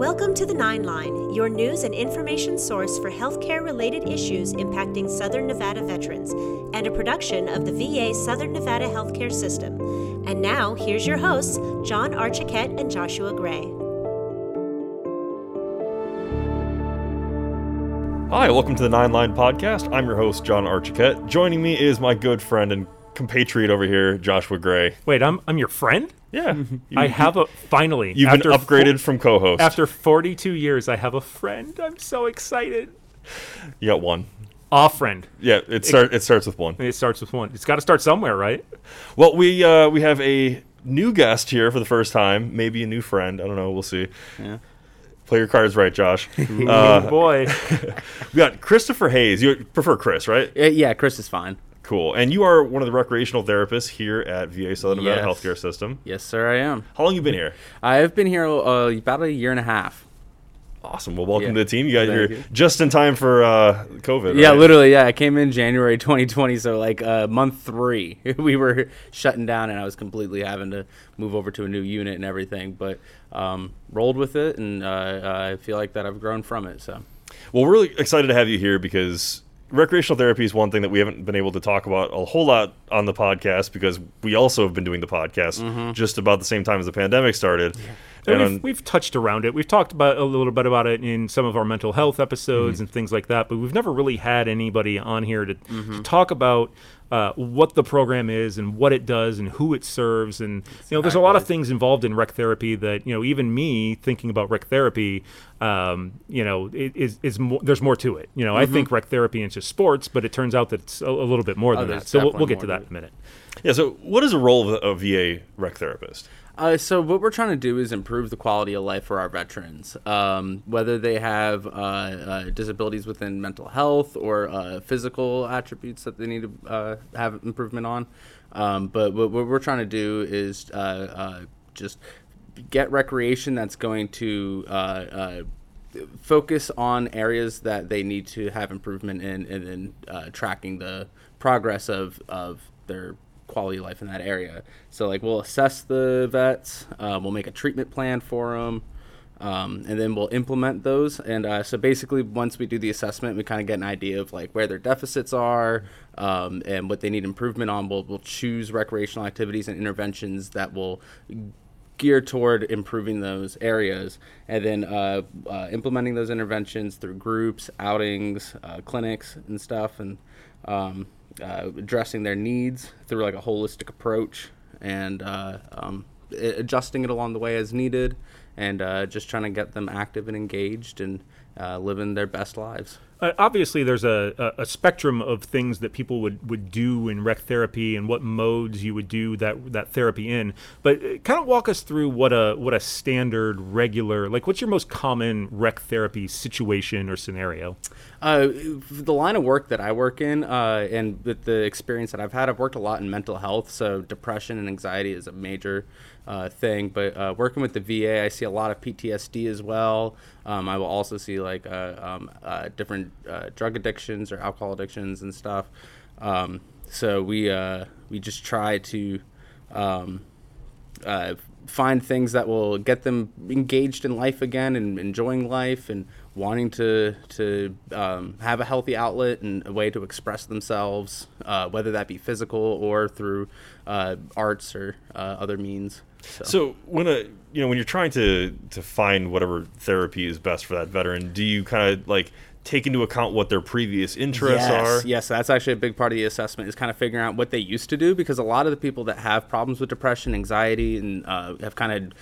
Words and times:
Welcome 0.00 0.32
to 0.36 0.46
the 0.46 0.54
Nine 0.54 0.84
Line, 0.84 1.34
your 1.34 1.50
news 1.50 1.84
and 1.84 1.94
information 1.94 2.56
source 2.56 2.98
for 3.00 3.10
healthcare 3.10 3.62
related 3.62 4.08
issues 4.08 4.54
impacting 4.54 5.10
Southern 5.10 5.46
Nevada 5.46 5.84
veterans, 5.84 6.30
and 6.72 6.86
a 6.86 6.90
production 6.90 7.50
of 7.50 7.66
the 7.66 7.72
VA 7.72 8.14
Southern 8.14 8.54
Nevada 8.54 8.86
Healthcare 8.86 9.30
System. 9.30 9.78
And 10.26 10.40
now, 10.40 10.74
here's 10.74 11.06
your 11.06 11.18
hosts, 11.18 11.58
John 11.86 12.12
Archiquette 12.12 12.80
and 12.80 12.90
Joshua 12.90 13.34
Gray. 13.34 13.60
Hi, 18.30 18.50
welcome 18.50 18.74
to 18.76 18.82
the 18.82 18.88
Nine 18.88 19.12
Line 19.12 19.34
Podcast. 19.34 19.92
I'm 19.92 20.06
your 20.06 20.16
host, 20.16 20.46
John 20.46 20.64
Archiquette. 20.64 21.26
Joining 21.26 21.62
me 21.62 21.78
is 21.78 22.00
my 22.00 22.14
good 22.14 22.40
friend 22.40 22.72
and 22.72 22.86
compatriot 23.14 23.68
over 23.68 23.84
here, 23.84 24.16
Joshua 24.16 24.58
Gray. 24.58 24.96
Wait, 25.04 25.22
I'm 25.22 25.42
I'm 25.46 25.58
your 25.58 25.68
friend. 25.68 26.10
Yeah, 26.32 26.54
you, 26.88 27.00
I 27.00 27.08
have 27.08 27.36
a 27.36 27.46
finally. 27.46 28.12
You've 28.14 28.30
been 28.30 28.52
upgraded 28.52 28.92
fo- 28.92 28.98
from 28.98 29.18
co-host. 29.18 29.60
after 29.60 29.86
42 29.86 30.52
years. 30.52 30.88
I 30.88 30.96
have 30.96 31.14
a 31.14 31.20
friend. 31.20 31.78
I'm 31.80 31.98
so 31.98 32.26
excited. 32.26 32.92
you 33.80 33.88
got 33.88 34.00
one. 34.00 34.26
A 34.72 34.88
friend. 34.88 35.26
Yeah, 35.40 35.60
it 35.66 35.84
start 35.84 36.14
it 36.14 36.22
starts 36.22 36.46
with 36.46 36.58
one. 36.58 36.76
It 36.78 36.94
starts 36.94 37.20
with 37.20 37.32
one. 37.32 37.50
It's 37.54 37.64
got 37.64 37.74
to 37.76 37.80
start 37.80 38.00
somewhere, 38.00 38.36
right? 38.36 38.64
Well, 39.16 39.34
we 39.36 39.64
uh, 39.64 39.88
we 39.88 40.00
have 40.02 40.20
a 40.20 40.62
new 40.84 41.12
guest 41.12 41.50
here 41.50 41.70
for 41.72 41.80
the 41.80 41.84
first 41.84 42.12
time. 42.12 42.54
Maybe 42.56 42.82
a 42.84 42.86
new 42.86 43.02
friend. 43.02 43.40
I 43.40 43.46
don't 43.46 43.56
know. 43.56 43.72
We'll 43.72 43.82
see. 43.82 44.06
Yeah. 44.38 44.58
Play 45.26 45.38
your 45.38 45.48
cards 45.48 45.76
right, 45.76 45.92
Josh. 45.92 46.28
oh 46.38 46.68
uh, 46.68 47.10
boy. 47.10 47.46
we 48.32 48.36
got 48.36 48.60
Christopher 48.60 49.08
Hayes. 49.08 49.42
You 49.42 49.64
prefer 49.72 49.96
Chris, 49.96 50.28
right? 50.28 50.50
Uh, 50.56 50.64
yeah, 50.64 50.94
Chris 50.94 51.18
is 51.18 51.28
fine. 51.28 51.56
Cool. 51.90 52.14
And 52.14 52.32
you 52.32 52.44
are 52.44 52.62
one 52.62 52.82
of 52.82 52.86
the 52.86 52.92
recreational 52.92 53.42
therapists 53.42 53.88
here 53.88 54.20
at 54.20 54.50
VA 54.50 54.76
Southern 54.76 55.02
Nevada 55.02 55.26
Yes. 55.26 55.40
Healthcare 55.42 55.58
System. 55.58 55.98
Yes, 56.04 56.22
sir, 56.22 56.48
I 56.48 56.58
am. 56.58 56.84
How 56.96 57.02
long 57.02 57.16
you 57.16 57.20
been 57.20 57.34
here? 57.34 57.52
I've 57.82 58.14
been 58.14 58.28
here 58.28 58.46
uh, 58.46 58.90
about 58.96 59.22
a 59.22 59.32
year 59.32 59.50
and 59.50 59.58
a 59.58 59.64
half. 59.64 60.06
Awesome. 60.84 61.16
Well, 61.16 61.26
welcome 61.26 61.48
Yeah. 61.48 61.54
to 61.54 61.64
the 61.64 61.68
team. 61.68 61.86
You 61.88 61.94
got 61.94 62.06
Thank 62.06 62.30
here 62.30 62.30
you. 62.38 62.44
just 62.52 62.80
in 62.80 62.90
time 62.90 63.16
for 63.16 63.42
uh, 63.42 63.86
COVID. 64.02 64.38
Yeah, 64.38 64.50
right? 64.50 64.58
literally. 64.58 64.92
Yeah, 64.92 65.04
I 65.04 65.10
came 65.10 65.36
in 65.36 65.50
January 65.50 65.98
2020, 65.98 66.58
so 66.58 66.78
like 66.78 67.02
uh, 67.02 67.26
month 67.26 67.60
three, 67.62 68.20
we 68.38 68.54
were 68.54 68.88
shutting 69.10 69.44
down, 69.44 69.70
and 69.70 69.80
I 69.80 69.84
was 69.84 69.96
completely 69.96 70.44
having 70.44 70.70
to 70.70 70.86
move 71.18 71.34
over 71.34 71.50
to 71.50 71.64
a 71.64 71.68
new 71.68 71.82
unit 71.82 72.14
and 72.14 72.24
everything. 72.24 72.74
But 72.74 73.00
um, 73.32 73.72
rolled 73.90 74.16
with 74.16 74.36
it, 74.36 74.58
and 74.58 74.84
uh, 74.84 75.20
I 75.24 75.56
feel 75.56 75.76
like 75.76 75.94
that 75.94 76.06
I've 76.06 76.20
grown 76.20 76.44
from 76.44 76.66
it. 76.68 76.82
So 76.82 77.02
Well, 77.52 77.64
we're 77.64 77.72
really 77.72 77.92
excited 77.98 78.28
to 78.28 78.34
have 78.34 78.48
you 78.48 78.58
here 78.60 78.78
because 78.78 79.42
recreational 79.70 80.16
therapy 80.18 80.44
is 80.44 80.52
one 80.54 80.70
thing 80.70 80.82
that 80.82 80.88
we 80.88 80.98
haven't 80.98 81.24
been 81.24 81.36
able 81.36 81.52
to 81.52 81.60
talk 81.60 81.86
about 81.86 82.10
a 82.12 82.24
whole 82.24 82.46
lot 82.46 82.74
on 82.90 83.04
the 83.06 83.12
podcast 83.14 83.72
because 83.72 84.00
we 84.22 84.34
also 84.34 84.64
have 84.64 84.74
been 84.74 84.84
doing 84.84 85.00
the 85.00 85.06
podcast 85.06 85.60
Mm-hmm. 85.62 85.92
just 85.92 86.18
about 86.18 86.38
the 86.38 86.44
same 86.44 86.64
time 86.64 86.80
as 86.80 86.86
the 86.86 86.92
pandemic 86.92 87.34
started. 87.34 87.76
And 88.26 88.40
And 88.42 88.52
we've, 88.54 88.62
we've 88.62 88.84
touched 88.84 89.16
around 89.16 89.44
it. 89.44 89.54
We've 89.54 89.66
talked 89.66 89.92
about 89.92 90.18
a 90.18 90.24
little 90.24 90.52
bit 90.52 90.66
about 90.66 90.86
it 90.86 91.02
in 91.02 91.28
some 91.28 91.44
of 91.46 91.56
our 91.56 91.64
mental 91.64 91.92
health 91.92 92.20
episodes 92.20 92.76
Mm-hmm. 92.76 92.82
and 92.84 92.90
things 92.90 93.12
like 93.12 93.28
that, 93.28 93.48
but 93.48 93.56
we've 93.58 93.72
never 93.74 93.92
really 93.92 94.16
had 94.16 94.46
anybody 94.48 94.98
on 94.98 95.22
here 95.22 95.44
to, 95.44 95.54
Mm-hmm. 95.54 95.96
to 95.98 96.02
talk 96.02 96.30
about 96.30 96.70
uh, 97.10 97.32
what 97.34 97.74
the 97.74 97.82
program 97.82 98.30
is 98.30 98.56
and 98.58 98.76
what 98.76 98.92
it 98.92 99.04
does 99.04 99.38
and 99.38 99.48
who 99.50 99.74
it 99.74 99.84
serves. 99.84 100.40
And 100.40 100.62
you 100.88 100.96
know, 100.96 101.02
there's 101.02 101.14
a 101.14 101.20
lot 101.20 101.36
of 101.36 101.44
things 101.44 101.70
involved 101.70 102.04
in 102.04 102.14
rec 102.14 102.32
therapy 102.32 102.74
that 102.76 103.06
you 103.06 103.14
know, 103.14 103.24
even 103.24 103.52
me 103.52 103.96
thinking 103.96 104.30
about 104.30 104.50
rec 104.50 104.66
therapy, 104.68 105.24
um, 105.60 106.12
you 106.28 106.44
know, 106.44 106.70
it 106.72 106.96
is 106.96 107.18
is 107.22 107.38
more, 107.38 107.60
there's 107.62 107.82
more 107.82 107.96
to 107.96 108.16
it. 108.16 108.30
You 108.34 108.44
know, 108.44 108.56
I 108.56 108.66
think 108.66 108.90
rec 108.90 109.06
therapy 109.06 109.42
is 109.42 109.54
just 109.54 109.68
sports, 109.68 110.08
but 110.08 110.24
it 110.24 110.32
turns 110.32 110.54
out 110.54 110.70
that 110.70 110.82
it's 110.82 111.02
a, 111.02 111.06
a 111.08 111.26
little 111.26 111.44
bit 111.44 111.56
more 111.56 111.74
than 111.76 111.88
there's 111.88 112.02
that. 112.04 112.08
So 112.08 112.18
we'll, 112.20 112.32
we'll 112.32 112.46
get 112.46 112.60
to 112.60 112.66
that 112.66 112.82
in 112.82 112.88
a 112.88 112.92
minute. 112.92 113.12
yeah, 113.62 113.72
so 113.72 113.90
what 114.02 114.22
is 114.22 114.30
the 114.30 114.38
role 114.38 114.72
of 114.74 114.82
a 114.82 114.94
VA 114.94 115.42
rec 115.56 115.78
therapist? 115.78 116.28
Uh, 116.60 116.76
so 116.76 117.00
what 117.00 117.22
we're 117.22 117.30
trying 117.30 117.48
to 117.48 117.56
do 117.56 117.78
is 117.78 117.90
improve 117.90 118.28
the 118.28 118.36
quality 118.36 118.74
of 118.74 118.84
life 118.84 119.04
for 119.04 119.18
our 119.18 119.30
veterans, 119.30 119.96
um, 120.04 120.62
whether 120.66 120.98
they 120.98 121.18
have 121.18 121.66
uh, 121.66 121.70
uh, 121.70 122.44
disabilities 122.50 123.06
within 123.06 123.40
mental 123.40 123.68
health 123.68 124.14
or 124.14 124.46
uh, 124.50 124.78
physical 124.80 125.48
attributes 125.48 126.04
that 126.04 126.18
they 126.18 126.26
need 126.26 126.42
to 126.42 126.68
uh, 126.68 126.96
have 127.16 127.40
improvement 127.44 127.86
on. 127.86 128.06
Um, 128.52 128.88
but 128.88 129.14
what, 129.14 129.30
what 129.30 129.46
we're 129.46 129.58
trying 129.58 129.78
to 129.78 129.86
do 129.86 130.26
is 130.28 130.70
uh, 130.72 131.46
just 131.72 131.98
get 132.68 132.92
recreation 132.92 133.54
that's 133.54 133.76
going 133.76 134.08
to 134.08 135.46
focus 136.20 136.70
on 136.76 137.08
areas 137.14 137.60
that 137.60 137.88
they 137.88 138.02
need 138.02 138.26
to 138.26 138.50
have 138.50 138.70
improvement 138.70 139.22
in, 139.22 139.46
and 139.46 139.66
then 139.66 140.30
tracking 140.32 140.78
the 140.78 141.08
progress 141.38 141.88
of 141.88 142.20
of 142.28 142.70
their 142.86 143.16
quality 143.50 143.78
of 143.78 143.84
life 143.84 144.00
in 144.00 144.08
that 144.08 144.20
area. 144.20 144.62
So 144.88 145.08
like 145.08 145.22
we'll 145.22 145.40
assess 145.40 145.82
the 145.82 146.28
vets, 146.30 146.86
uh, 146.98 147.18
we'll 147.22 147.32
make 147.32 147.46
a 147.46 147.50
treatment 147.50 147.90
plan 147.90 148.20
for 148.20 148.56
them. 148.56 148.82
Um, 149.40 149.86
and 149.88 149.98
then 149.98 150.14
we'll 150.14 150.28
implement 150.32 150.82
those. 150.82 151.18
And 151.18 151.46
uh, 151.46 151.62
so 151.62 151.78
basically, 151.78 152.20
once 152.20 152.58
we 152.58 152.66
do 152.66 152.78
the 152.78 152.90
assessment, 152.90 153.38
we 153.38 153.42
kind 153.42 153.58
of 153.58 153.66
get 153.66 153.74
an 153.74 153.82
idea 153.82 154.20
of 154.20 154.34
like 154.34 154.52
where 154.52 154.66
their 154.66 154.78
deficits 154.78 155.32
are 155.32 155.84
um, 156.18 156.62
and 156.66 156.90
what 156.90 157.00
they 157.00 157.08
need 157.08 157.24
improvement 157.24 157.70
on. 157.70 157.88
We'll, 157.88 158.04
we'll 158.04 158.18
choose 158.18 158.70
recreational 158.70 159.26
activities 159.26 159.66
and 159.66 159.78
interventions 159.78 160.50
that 160.50 160.74
will 160.74 161.00
geared 161.96 162.26
toward 162.26 162.64
improving 162.70 163.20
those 163.20 163.58
areas 163.60 164.18
and 164.48 164.64
then 164.64 164.84
uh, 164.84 165.20
uh, 165.46 165.68
implementing 165.70 166.14
those 166.14 166.30
interventions 166.30 166.96
through 166.96 167.12
groups 167.12 167.68
outings 167.78 168.56
uh, 168.62 168.80
clinics 168.86 169.36
and 169.48 169.60
stuff 169.60 170.00
and 170.00 170.16
um, 170.64 171.06
uh, 171.42 171.70
addressing 171.76 172.22
their 172.22 172.36
needs 172.36 172.92
through 173.06 173.22
like 173.22 173.34
a 173.34 173.40
holistic 173.40 173.88
approach 173.88 174.50
and 174.80 175.22
uh, 175.22 175.58
um, 175.72 176.04
adjusting 176.32 177.04
it 177.04 177.10
along 177.10 177.32
the 177.32 177.38
way 177.38 177.56
as 177.56 177.72
needed 177.72 178.16
and 178.56 178.82
uh, 178.82 179.06
just 179.06 179.28
trying 179.28 179.42
to 179.42 179.50
get 179.50 179.72
them 179.72 179.88
active 179.88 180.28
and 180.28 180.36
engaged 180.36 181.00
and 181.00 181.22
uh, 181.58 181.78
living 181.78 182.14
their 182.14 182.26
best 182.26 182.56
lives 182.56 182.98
Uh, 183.20 183.32
obviously, 183.38 183.82
there's 183.82 184.04
a, 184.04 184.34
a, 184.38 184.62
a 184.62 184.66
spectrum 184.66 185.20
of 185.20 185.42
things 185.42 185.80
that 185.80 185.92
people 185.92 186.20
would, 186.20 186.48
would 186.48 186.70
do 186.70 187.08
in 187.08 187.22
rec 187.22 187.40
therapy 187.40 187.96
and 187.96 188.08
what 188.08 188.22
modes 188.22 188.82
you 188.82 188.94
would 188.94 189.08
do 189.08 189.36
that 189.36 189.72
that 189.72 189.88
therapy 189.92 190.30
in. 190.30 190.54
But 190.82 191.04
uh, 191.04 191.18
kind 191.18 191.40
of 191.40 191.46
walk 191.46 191.68
us 191.68 191.82
through 191.82 192.08
what 192.10 192.32
a 192.32 192.54
what 192.56 192.74
a 192.74 192.80
standard 192.80 193.60
regular 193.60 194.28
like 194.28 194.46
what's 194.46 194.60
your 194.60 194.70
most 194.70 194.88
common 194.88 195.48
rec 195.50 195.80
therapy 195.80 196.28
situation 196.28 197.08
or 197.08 197.16
scenario? 197.16 197.76
Uh, 198.22 198.48
the 198.90 199.12
line 199.12 199.36
of 199.36 199.42
work 199.42 199.68
that 199.68 199.80
I 199.80 199.92
work 199.92 200.20
in, 200.20 200.44
uh, 200.44 200.86
and 200.90 201.22
the 201.24 201.62
experience 201.62 202.10
that 202.12 202.20
I've 202.20 202.32
had, 202.32 202.48
I've 202.48 202.58
worked 202.58 202.74
a 202.74 202.80
lot 202.80 203.00
in 203.00 203.08
mental 203.08 203.38
health. 203.38 203.70
So 203.70 204.02
depression 204.02 204.58
and 204.58 204.68
anxiety 204.68 205.12
is 205.12 205.26
a 205.26 205.32
major 205.32 205.86
uh, 206.30 206.48
thing. 206.48 206.88
But 206.88 207.16
uh, 207.16 207.34
working 207.36 207.60
with 207.60 207.72
the 207.72 207.80
VA, 207.80 208.22
I 208.22 208.28
see 208.28 208.44
a 208.44 208.50
lot 208.50 208.70
of 208.70 208.80
PTSD 208.80 209.48
as 209.48 209.64
well. 209.64 210.14
Um, 210.46 210.68
I 210.68 210.78
will 210.78 210.86
also 210.86 211.16
see 211.16 211.40
like 211.40 211.66
uh, 211.66 211.96
um, 212.00 212.30
uh, 212.44 212.68
different 212.76 213.12
uh, 213.28 213.50
drug 213.56 213.74
addictions 213.74 214.30
or 214.30 214.38
alcohol 214.38 214.72
addictions 214.72 215.22
and 215.22 215.34
stuff. 215.34 215.66
Um, 216.18 216.60
so 216.86 217.20
we 217.20 217.52
we 218.10 218.20
just 218.20 218.44
try 218.44 218.78
to 218.78 219.20
um, 219.72 220.24
find 221.66 222.04
things 222.04 222.30
that 222.30 222.46
will 222.46 222.78
get 222.78 223.02
them 223.02 223.32
engaged 223.48 224.04
in 224.04 224.16
life 224.16 224.40
again 224.40 224.76
and 224.76 225.00
enjoying 225.00 225.48
life 225.48 225.90
and 225.90 226.06
wanting 226.36 226.70
to 226.70 227.16
to 227.28 227.76
um, 227.90 228.38
have 228.40 228.60
a 228.60 228.64
healthy 228.64 228.96
outlet 228.96 229.42
and 229.42 229.66
a 229.66 229.72
way 229.72 229.90
to 229.90 230.04
express 230.04 230.46
themselves, 230.46 231.26
uh, 231.44 231.68
whether 231.68 231.90
that 231.90 232.06
be 232.06 232.18
physical 232.18 232.60
or 232.60 233.08
through 233.08 233.48
uh, 233.84 234.14
arts 234.36 234.76
or 234.76 234.94
uh, 235.12 235.36
other 235.40 235.58
means. 235.58 236.02
So, 236.22 236.44
So 236.44 236.76
when 236.86 237.06
a 237.06 237.24
you 237.52 237.60
know 237.60 237.68
when 237.68 237.78
you're 237.78 237.84
trying 237.84 238.10
to 238.12 238.56
to 238.70 238.82
find 238.82 239.32
whatever 239.32 239.66
therapy 239.78 240.26
is 240.26 240.38
best 240.38 240.66
for 240.66 240.74
that 240.74 240.88
veteran, 240.88 241.32
do 241.32 241.42
you 241.44 241.64
kind 241.64 241.92
of 241.92 242.08
like 242.08 242.32
take 242.62 242.86
into 242.86 243.02
account 243.02 243.34
what 243.34 243.48
their 243.48 243.60
previous 243.60 244.16
interests 244.16 244.68
yes, 244.68 244.86
are? 244.86 245.06
Yes, 245.06 245.28
that's 245.28 245.50
actually 245.50 245.72
a 245.72 245.76
big 245.76 245.96
part 245.96 246.12
of 246.12 246.16
the 246.16 246.24
assessment 246.24 246.68
is 246.68 246.74
kind 246.74 246.90
of 246.90 246.96
figuring 246.96 247.24
out 247.24 247.34
what 247.36 247.50
they 247.50 247.58
used 247.58 247.88
to 247.90 247.96
do 247.96 248.14
because 248.14 248.38
a 248.38 248.42
lot 248.42 248.66
of 248.66 248.70
the 248.70 248.76
people 248.76 249.04
that 249.04 249.18
have 249.18 249.48
problems 249.48 249.80
with 249.80 249.88
depression, 249.88 250.34
anxiety, 250.34 250.98
and 250.98 251.24
uh, 251.26 251.56
have 251.60 251.74
kind 251.74 251.92
of 251.92 252.12